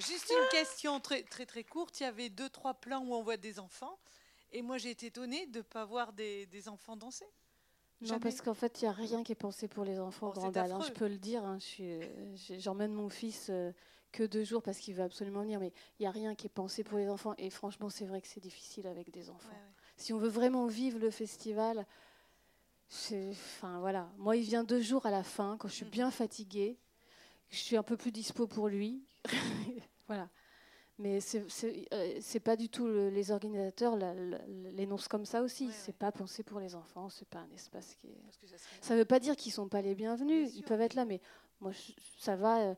Juste 0.00 0.30
une 0.30 0.48
question 0.50 1.00
très 1.00 1.22
très 1.22 1.46
très 1.46 1.64
courte. 1.64 2.00
Il 2.00 2.04
y 2.04 2.06
avait 2.06 2.30
deux 2.30 2.48
trois 2.48 2.74
plans 2.74 3.04
où 3.04 3.14
on 3.14 3.22
voit 3.22 3.36
des 3.36 3.58
enfants. 3.58 3.98
Et 4.52 4.62
moi, 4.62 4.78
j'ai 4.78 4.90
été 4.90 5.06
étonnée 5.06 5.46
de 5.46 5.58
ne 5.58 5.62
pas 5.62 5.84
voir 5.84 6.12
des, 6.12 6.48
enfants 6.68 6.96
danser. 6.96 7.26
Non, 8.00 8.18
parce 8.18 8.40
qu'en 8.40 8.54
fait, 8.54 8.80
il 8.80 8.86
n'y 8.86 8.88
a 8.88 8.92
rien 8.92 9.22
qui 9.22 9.32
est 9.32 9.36
pensé 9.36 9.68
pour 9.68 9.84
les 9.84 9.98
enfants 9.98 10.28
au 10.28 10.30
oh, 10.30 10.32
Grand 10.32 10.50
Bal. 10.50 10.74
Je 10.86 10.92
peux 10.92 11.06
le 11.06 11.18
dire. 11.18 11.44
Hein, 11.44 11.58
J'emmène 12.58 12.92
mon 12.92 13.10
fils 13.10 13.48
euh, 13.50 13.72
que 14.10 14.24
deux 14.24 14.42
jours 14.42 14.62
parce 14.62 14.78
qu'il 14.78 14.94
veut 14.94 15.04
absolument 15.04 15.42
venir. 15.42 15.60
Mais 15.60 15.72
il 15.98 16.02
n'y 16.02 16.06
a 16.06 16.10
rien 16.10 16.34
qui 16.34 16.46
est 16.46 16.50
pensé 16.50 16.82
pour 16.82 16.98
les 16.98 17.08
enfants. 17.08 17.34
Et 17.38 17.50
franchement, 17.50 17.90
c'est 17.90 18.06
vrai 18.06 18.20
que 18.20 18.26
c'est 18.26 18.40
difficile 18.40 18.86
avec 18.86 19.10
des 19.10 19.28
enfants. 19.28 19.52
Si 19.96 20.12
on 20.12 20.18
veut 20.18 20.28
vraiment 20.28 20.66
vivre 20.66 20.98
le 20.98 21.10
festival, 21.10 21.86
enfin 22.90 23.78
voilà. 23.80 24.10
Moi, 24.16 24.36
il 24.36 24.44
vient 24.44 24.64
deux 24.64 24.80
jours 24.80 25.04
à 25.04 25.10
la 25.10 25.22
fin, 25.22 25.56
quand 25.58 25.68
je 25.68 25.74
suis 25.74 25.86
mm. 25.86 25.90
bien 25.90 26.10
fatiguée. 26.10 26.78
Je 27.50 27.58
suis 27.58 27.76
un 27.76 27.82
peu 27.82 27.96
plus 27.96 28.12
dispo 28.12 28.46
pour 28.46 28.68
lui. 28.68 29.04
voilà. 30.06 30.28
Mais 30.98 31.20
ce 31.20 31.38
n'est 31.66 31.86
euh, 31.94 32.40
pas 32.44 32.56
du 32.56 32.68
tout 32.68 32.86
les 32.86 33.30
organisateurs 33.30 33.96
l'énoncent 34.74 35.08
comme 35.08 35.24
ça 35.24 35.40
aussi. 35.40 35.70
c'est 35.72 35.96
pas 35.96 36.12
pensé 36.12 36.42
pour 36.42 36.60
les 36.60 36.74
enfants, 36.74 37.08
c'est 37.08 37.28
pas 37.28 37.38
un 37.38 37.50
espace 37.54 37.94
qui 37.94 38.08
est. 38.08 38.20
Ça 38.82 38.94
ne 38.94 38.98
veut 38.98 39.06
pas 39.06 39.18
dire 39.18 39.34
qu'ils 39.34 39.52
sont 39.52 39.68
pas 39.68 39.80
les 39.80 39.94
bienvenus. 39.94 40.50
ils 40.54 40.62
peuvent 40.62 40.82
être 40.82 40.94
là, 40.94 41.06
mais 41.06 41.20
moi 41.60 41.72
ça 42.18 42.36
va. 42.36 42.60
Euh, 42.60 42.74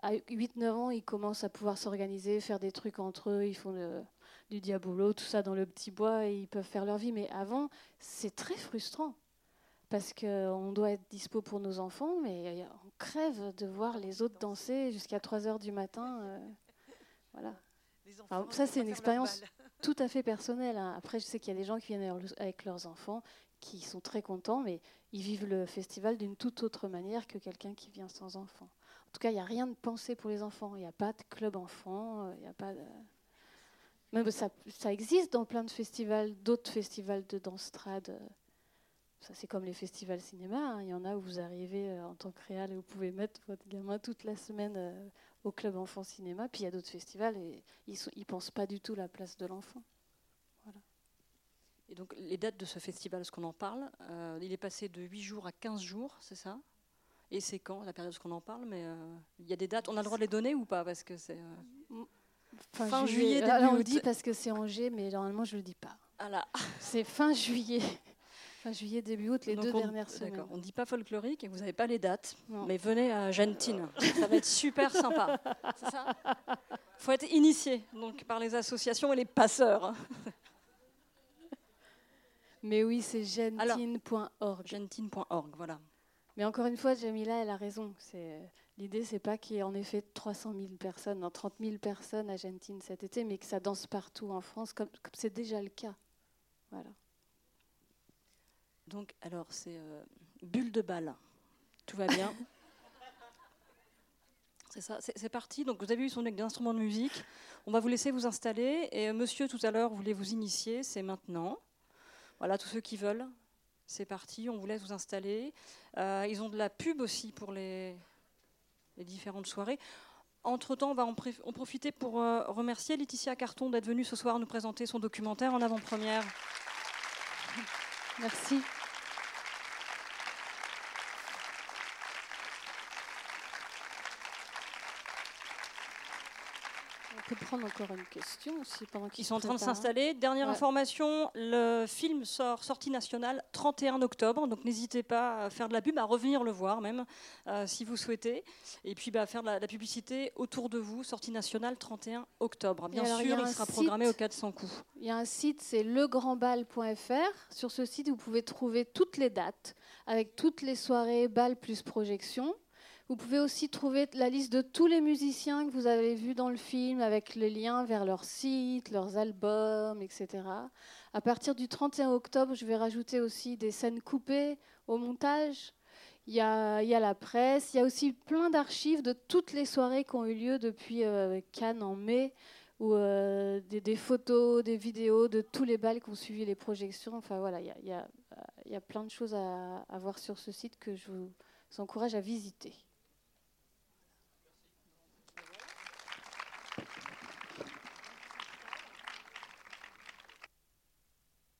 à 0.00 0.12
8-9 0.12 0.70
ans, 0.70 0.90
ils 0.90 1.02
commencent 1.02 1.44
à 1.44 1.50
pouvoir 1.50 1.76
s'organiser, 1.76 2.40
faire 2.40 2.58
des 2.58 2.72
trucs 2.72 2.98
entre 2.98 3.30
eux. 3.30 3.44
Ils 3.44 3.56
font 3.56 3.74
du 4.48 4.60
diabolo, 4.60 5.12
tout 5.12 5.24
ça 5.24 5.42
dans 5.42 5.54
le 5.54 5.66
petit 5.66 5.90
bois, 5.90 6.26
et 6.26 6.34
ils 6.34 6.48
peuvent 6.48 6.64
faire 6.64 6.86
leur 6.86 6.96
vie. 6.96 7.12
Mais 7.12 7.28
avant, 7.30 7.68
c'est 7.98 8.34
très 8.34 8.56
frustrant 8.56 9.14
parce 9.88 10.12
qu'on 10.12 10.72
doit 10.72 10.90
être 10.90 11.08
dispo 11.10 11.42
pour 11.42 11.60
nos 11.60 11.78
enfants, 11.78 12.20
mais 12.22 12.66
on 12.84 12.90
crève 12.98 13.54
de 13.56 13.66
voir 13.66 13.98
les 13.98 14.22
autres 14.22 14.38
danser 14.38 14.90
jusqu'à 14.90 15.20
3 15.20 15.46
heures 15.46 15.58
du 15.58 15.72
matin. 15.72 16.20
Euh. 16.22 16.48
Voilà. 18.28 18.48
ça, 18.50 18.66
c'est 18.66 18.80
une 18.80 18.88
expérience 18.88 19.42
tout 19.82 19.94
à 19.98 20.08
fait 20.08 20.22
personnelle. 20.22 20.78
Hein. 20.78 20.94
Après, 20.96 21.20
je 21.20 21.24
sais 21.26 21.38
qu'il 21.38 21.52
y 21.52 21.56
a 21.56 21.58
des 21.60 21.66
gens 21.66 21.76
qui 21.78 21.88
viennent 21.88 22.18
avec 22.38 22.64
leurs 22.64 22.86
enfants 22.86 23.22
qui 23.60 23.80
sont 23.80 24.00
très 24.00 24.22
contents, 24.22 24.60
mais 24.60 24.80
ils 25.12 25.20
vivent 25.20 25.46
le 25.46 25.66
festival 25.66 26.16
d'une 26.16 26.34
toute 26.34 26.62
autre 26.62 26.88
manière 26.88 27.26
que 27.26 27.36
quelqu'un 27.36 27.74
qui 27.74 27.90
vient 27.90 28.08
sans 28.08 28.36
enfants. 28.36 28.70
En 29.08 29.12
tout 29.12 29.18
cas, 29.20 29.30
il 29.30 29.34
n'y 29.34 29.40
a 29.40 29.44
rien 29.44 29.66
de 29.66 29.74
pensé 29.74 30.14
pour 30.16 30.30
les 30.30 30.42
enfants. 30.42 30.76
Il 30.76 30.80
n'y 30.80 30.86
a 30.86 30.92
pas 30.92 31.12
de 31.12 31.22
club 31.28 31.56
enfant. 31.56 32.26
Euh, 32.26 32.34
il 32.36 32.40
n'y 32.40 32.48
a 32.48 32.54
pas 32.54 32.72
Même 34.12 34.30
ça, 34.30 34.48
ça, 34.68 34.92
existe 34.92 35.34
dans 35.34 35.44
plein 35.44 35.64
de 35.64 35.70
festivals, 35.70 36.34
d'autres 36.42 36.70
festivals 36.70 37.26
de 37.26 37.38
danse 37.38 37.70
trad. 37.70 38.18
Euh. 39.22 39.26
Ça, 39.26 39.34
c'est 39.34 39.46
comme 39.46 39.64
les 39.64 39.74
festivals 39.74 40.20
cinéma. 40.20 40.58
Hein. 40.58 40.82
Il 40.82 40.88
y 40.88 40.94
en 40.94 41.04
a 41.04 41.16
où 41.16 41.20
vous 41.20 41.40
arrivez 41.40 41.90
euh, 41.90 42.06
en 42.06 42.14
tant 42.14 42.30
que 42.30 42.40
réal 42.48 42.72
et 42.72 42.76
vous 42.76 42.82
pouvez 42.82 43.10
mettre 43.10 43.40
votre 43.48 43.66
gamin 43.68 43.98
toute 43.98 44.24
la 44.24 44.36
semaine 44.36 45.10
au 45.44 45.52
club 45.52 45.76
enfant 45.76 46.02
cinéma. 46.02 46.48
Puis 46.48 46.62
il 46.62 46.64
y 46.64 46.68
a 46.68 46.70
d'autres 46.70 46.90
festivals 46.90 47.36
et 47.36 47.62
ils 47.86 47.98
ne 48.16 48.24
pensent 48.24 48.50
pas 48.50 48.66
du 48.66 48.80
tout 48.80 48.94
la 48.94 49.08
place 49.08 49.36
de 49.36 49.46
l'enfant. 49.46 49.82
Voilà. 50.64 50.80
Et 51.88 51.94
donc 51.94 52.14
les 52.16 52.36
dates 52.36 52.56
de 52.56 52.64
ce 52.64 52.78
festival, 52.78 53.20
est-ce 53.20 53.30
qu'on 53.30 53.44
en 53.44 53.52
parle 53.52 53.90
euh, 54.10 54.38
Il 54.42 54.52
est 54.52 54.56
passé 54.56 54.88
de 54.88 55.02
8 55.02 55.20
jours 55.22 55.46
à 55.46 55.52
15 55.52 55.80
jours, 55.80 56.16
c'est 56.20 56.34
ça? 56.34 56.58
Et 57.30 57.40
c'est 57.40 57.58
quand 57.58 57.82
la 57.82 57.92
période 57.92 58.16
qu'on 58.18 58.32
en 58.32 58.40
parle? 58.40 58.64
Mais 58.66 58.84
euh, 58.84 59.16
il 59.38 59.46
y 59.46 59.52
a 59.52 59.56
des 59.56 59.68
dates, 59.68 59.88
on 59.88 59.96
a 59.96 60.00
le 60.00 60.04
droit 60.04 60.18
de 60.18 60.22
les 60.22 60.28
donner 60.28 60.54
ou 60.54 60.64
pas? 60.64 60.84
Parce 60.84 61.02
que 61.02 61.16
c'est 61.16 61.38
euh, 61.38 62.04
fin, 62.72 63.06
juillet. 63.06 63.40
juillet 63.40 63.68
on 63.70 63.76
le 63.76 63.84
dit 63.84 64.00
parce 64.00 64.22
que 64.22 64.32
c'est 64.32 64.50
Angers, 64.50 64.90
mais 64.90 65.10
normalement 65.10 65.44
je 65.44 65.56
le 65.56 65.62
dis 65.62 65.74
pas. 65.74 65.96
Ah 66.18 66.44
c'est 66.80 67.04
fin 67.04 67.32
juillet 67.32 67.82
juillet, 68.72 69.02
début 69.02 69.30
août, 69.30 69.46
les 69.46 69.56
deux 69.56 69.72
dernières 69.72 70.10
semaines. 70.10 70.44
On 70.50 70.56
ne 70.56 70.62
dit 70.62 70.72
pas 70.72 70.86
folklorique 70.86 71.44
et 71.44 71.48
vous 71.48 71.58
n'avez 71.58 71.72
pas 71.72 71.86
les 71.86 71.98
dates, 71.98 72.36
mais 72.66 72.76
venez 72.76 73.12
à 73.12 73.30
Gentine. 73.30 73.88
ça 73.98 74.26
va 74.26 74.36
être 74.36 74.44
super 74.44 74.90
sympa. 74.90 75.40
C'est 75.76 75.90
ça 75.90 76.06
Il 76.58 77.02
faut 77.02 77.12
être 77.12 77.30
initié 77.30 77.84
donc, 77.92 78.24
par 78.24 78.38
les 78.38 78.54
associations 78.54 79.12
et 79.12 79.16
les 79.16 79.24
passeurs. 79.24 79.94
Mais 82.62 82.82
oui, 82.82 83.00
c'est 83.00 83.22
gentine.org. 83.22 84.66
Gentine.org, 84.66 85.54
voilà. 85.56 85.78
Mais 86.36 86.44
encore 86.44 86.66
une 86.66 86.76
fois, 86.76 86.94
Jamila, 86.94 87.42
elle 87.42 87.50
a 87.50 87.56
raison. 87.56 87.94
L'idée, 88.78 89.04
c'est 89.04 89.20
pas 89.20 89.38
qu'il 89.38 89.56
y 89.56 89.58
ait 89.60 89.62
en 89.62 89.74
effet 89.74 90.02
300 90.14 90.52
000 90.52 90.74
personnes, 90.78 91.28
30 91.32 91.54
000 91.60 91.78
personnes 91.78 92.28
à 92.28 92.36
Gentine 92.36 92.80
cet 92.82 93.04
été, 93.04 93.24
mais 93.24 93.38
que 93.38 93.46
ça 93.46 93.60
danse 93.60 93.86
partout 93.86 94.30
en 94.30 94.40
France, 94.40 94.72
comme 94.72 94.88
c'est 95.14 95.32
déjà 95.32 95.62
le 95.62 95.70
cas. 95.70 95.94
Voilà. 96.70 96.90
Donc, 98.86 99.14
alors, 99.22 99.46
c'est 99.48 99.76
euh, 99.76 100.02
bulle 100.42 100.70
de 100.70 100.80
balle. 100.80 101.14
Tout 101.86 101.96
va 101.96 102.06
bien. 102.06 102.32
c'est 104.70 104.80
ça, 104.80 104.98
c'est 105.00 105.28
parti. 105.28 105.64
Donc, 105.64 105.82
vous 105.82 105.90
avez 105.90 106.04
eu 106.04 106.08
son 106.08 106.24
instrument 106.24 106.72
de 106.72 106.78
musique. 106.78 107.24
On 107.66 107.72
va 107.72 107.80
vous 107.80 107.88
laisser 107.88 108.12
vous 108.12 108.26
installer. 108.26 108.88
Et 108.92 109.08
euh, 109.08 109.12
monsieur, 109.12 109.48
tout 109.48 109.58
à 109.64 109.72
l'heure, 109.72 109.90
voulait 109.90 110.12
vous 110.12 110.32
initier. 110.32 110.84
C'est 110.84 111.02
maintenant. 111.02 111.58
Voilà, 112.38 112.58
tous 112.58 112.68
ceux 112.68 112.80
qui 112.80 112.96
veulent. 112.96 113.26
C'est 113.88 114.04
parti. 114.04 114.48
On 114.48 114.56
vous 114.56 114.66
laisse 114.66 114.82
vous 114.82 114.92
installer. 114.92 115.52
Euh, 115.96 116.26
ils 116.28 116.40
ont 116.42 116.48
de 116.48 116.56
la 116.56 116.70
pub 116.70 117.00
aussi 117.00 117.32
pour 117.32 117.50
les, 117.52 117.96
les 118.96 119.04
différentes 119.04 119.46
soirées. 119.48 119.80
entre-temps, 120.44 120.92
on 120.92 120.94
va 120.94 121.04
en, 121.04 121.14
profiter 121.14 121.90
pour 121.90 122.14
remercier 122.14 122.96
Laetitia 122.96 123.34
Carton 123.34 123.70
d'être 123.70 123.86
venue 123.86 124.04
ce 124.04 124.14
soir 124.14 124.38
nous 124.38 124.46
présenter 124.46 124.86
son 124.86 125.00
documentaire 125.00 125.54
en 125.54 125.62
avant-première. 125.62 126.24
Merci. 128.20 128.60
Peut 137.26 137.36
prendre 137.36 137.66
encore 137.66 137.90
une 137.96 138.04
question 138.06 138.54
aussi 138.60 138.86
pendant 138.86 139.08
qu'ils 139.08 139.24
sont 139.24 139.34
en 139.34 139.40
train 139.40 139.54
de 139.54 139.58
s'installer. 139.58 140.14
Dernière 140.14 140.48
information, 140.48 141.30
le 141.34 141.84
film 141.86 142.24
sort 142.24 142.62
sortie 142.64 142.90
nationale 142.90 143.42
31 143.52 144.02
octobre, 144.02 144.46
donc 144.46 144.64
n'hésitez 144.64 145.02
pas 145.02 145.44
à 145.44 145.50
faire 145.50 145.68
de 145.68 145.72
la 145.72 145.82
pub, 145.82 145.98
à 145.98 146.04
revenir 146.04 146.44
le 146.44 146.52
voir 146.52 146.80
même 146.80 147.04
euh, 147.48 147.66
si 147.66 147.84
vous 147.84 147.96
souhaitez, 147.96 148.44
et 148.84 148.94
puis 148.94 149.10
bah, 149.10 149.26
faire 149.26 149.42
de 149.42 149.48
la, 149.48 149.60
publicité 149.66 150.32
autour 150.36 150.68
de 150.68 150.78
vous. 150.78 151.02
Sortie 151.02 151.32
nationale 151.32 151.76
31 151.76 152.26
octobre. 152.40 152.88
Bien 152.88 153.04
sûr, 153.04 153.38
il, 153.40 153.48
sera 153.48 153.66
programmé 153.66 154.08
au 154.08 154.12
400 154.12 154.52
coups. 154.52 154.84
Il 154.96 155.06
y 155.06 155.10
a 155.10 155.16
un 155.16 155.24
site, 155.24 155.60
c'est 155.60 155.82
legrandbal.fr. 155.82 157.12
Sur 157.50 157.70
ce 157.70 157.84
site, 157.84 158.08
vous 158.08 158.16
pouvez 158.16 158.42
trouver 158.42 158.84
toutes 158.84 159.16
les 159.16 159.30
dates 159.30 159.74
avec 160.06 160.36
toutes 160.36 160.62
les 160.62 160.76
soirées 160.76 161.28
bal 161.28 161.56
plus 161.56 161.82
projection. 161.82 162.54
Vous 163.08 163.14
pouvez 163.14 163.38
aussi 163.38 163.68
trouver 163.68 164.08
la 164.14 164.28
liste 164.28 164.52
de 164.52 164.62
tous 164.62 164.88
les 164.88 165.00
musiciens 165.00 165.64
que 165.64 165.70
vous 165.70 165.86
avez 165.86 166.16
vus 166.16 166.34
dans 166.34 166.50
le 166.50 166.56
film 166.56 167.00
avec 167.00 167.36
les 167.36 167.50
liens 167.50 167.84
vers 167.84 168.04
leur 168.04 168.24
site, 168.24 168.90
leurs 168.90 169.16
albums, 169.16 170.02
etc. 170.02 170.42
À 171.12 171.20
partir 171.20 171.54
du 171.54 171.68
31 171.68 172.10
octobre, 172.10 172.54
je 172.54 172.66
vais 172.66 172.74
rajouter 172.74 173.20
aussi 173.20 173.56
des 173.56 173.70
scènes 173.70 174.02
coupées 174.02 174.58
au 174.88 174.98
montage. 174.98 175.72
Il 176.26 176.34
y 176.34 176.40
a, 176.40 176.82
la 176.82 177.14
presse, 177.14 177.74
il 177.74 177.76
y 177.76 177.80
a 177.80 177.84
aussi 177.84 178.12
plein 178.12 178.50
d'archives 178.50 179.02
de 179.02 179.12
toutes 179.12 179.52
les 179.52 179.66
soirées 179.66 180.02
qui 180.02 180.16
ont 180.16 180.26
eu 180.26 180.34
lieu 180.34 180.58
depuis 180.58 181.04
euh, 181.04 181.40
Cannes 181.52 181.84
en 181.84 181.94
mai, 181.94 182.34
ou 182.80 182.92
euh, 182.94 183.60
des, 183.70 183.94
photos, 183.94 184.64
des 184.64 184.76
vidéos 184.76 185.28
de 185.28 185.42
tous 185.42 185.62
les 185.62 185.78
balles 185.78 186.02
qui 186.02 186.10
ont 186.10 186.16
suivi 186.16 186.44
les 186.44 186.56
projections. 186.56 187.14
Enfin 187.16 187.38
voilà, 187.38 187.60
il 187.60 187.86
y 188.66 188.74
a, 188.74 188.80
plein 188.80 189.04
de 189.04 189.10
choses 189.10 189.36
à, 189.36 189.82
à 189.88 189.98
voir 190.00 190.18
sur 190.18 190.40
ce 190.40 190.50
site 190.50 190.76
que 190.80 190.96
je 190.96 191.08
vous 191.12 191.30
encourage 191.78 192.16
à 192.16 192.20
visiter. 192.20 192.74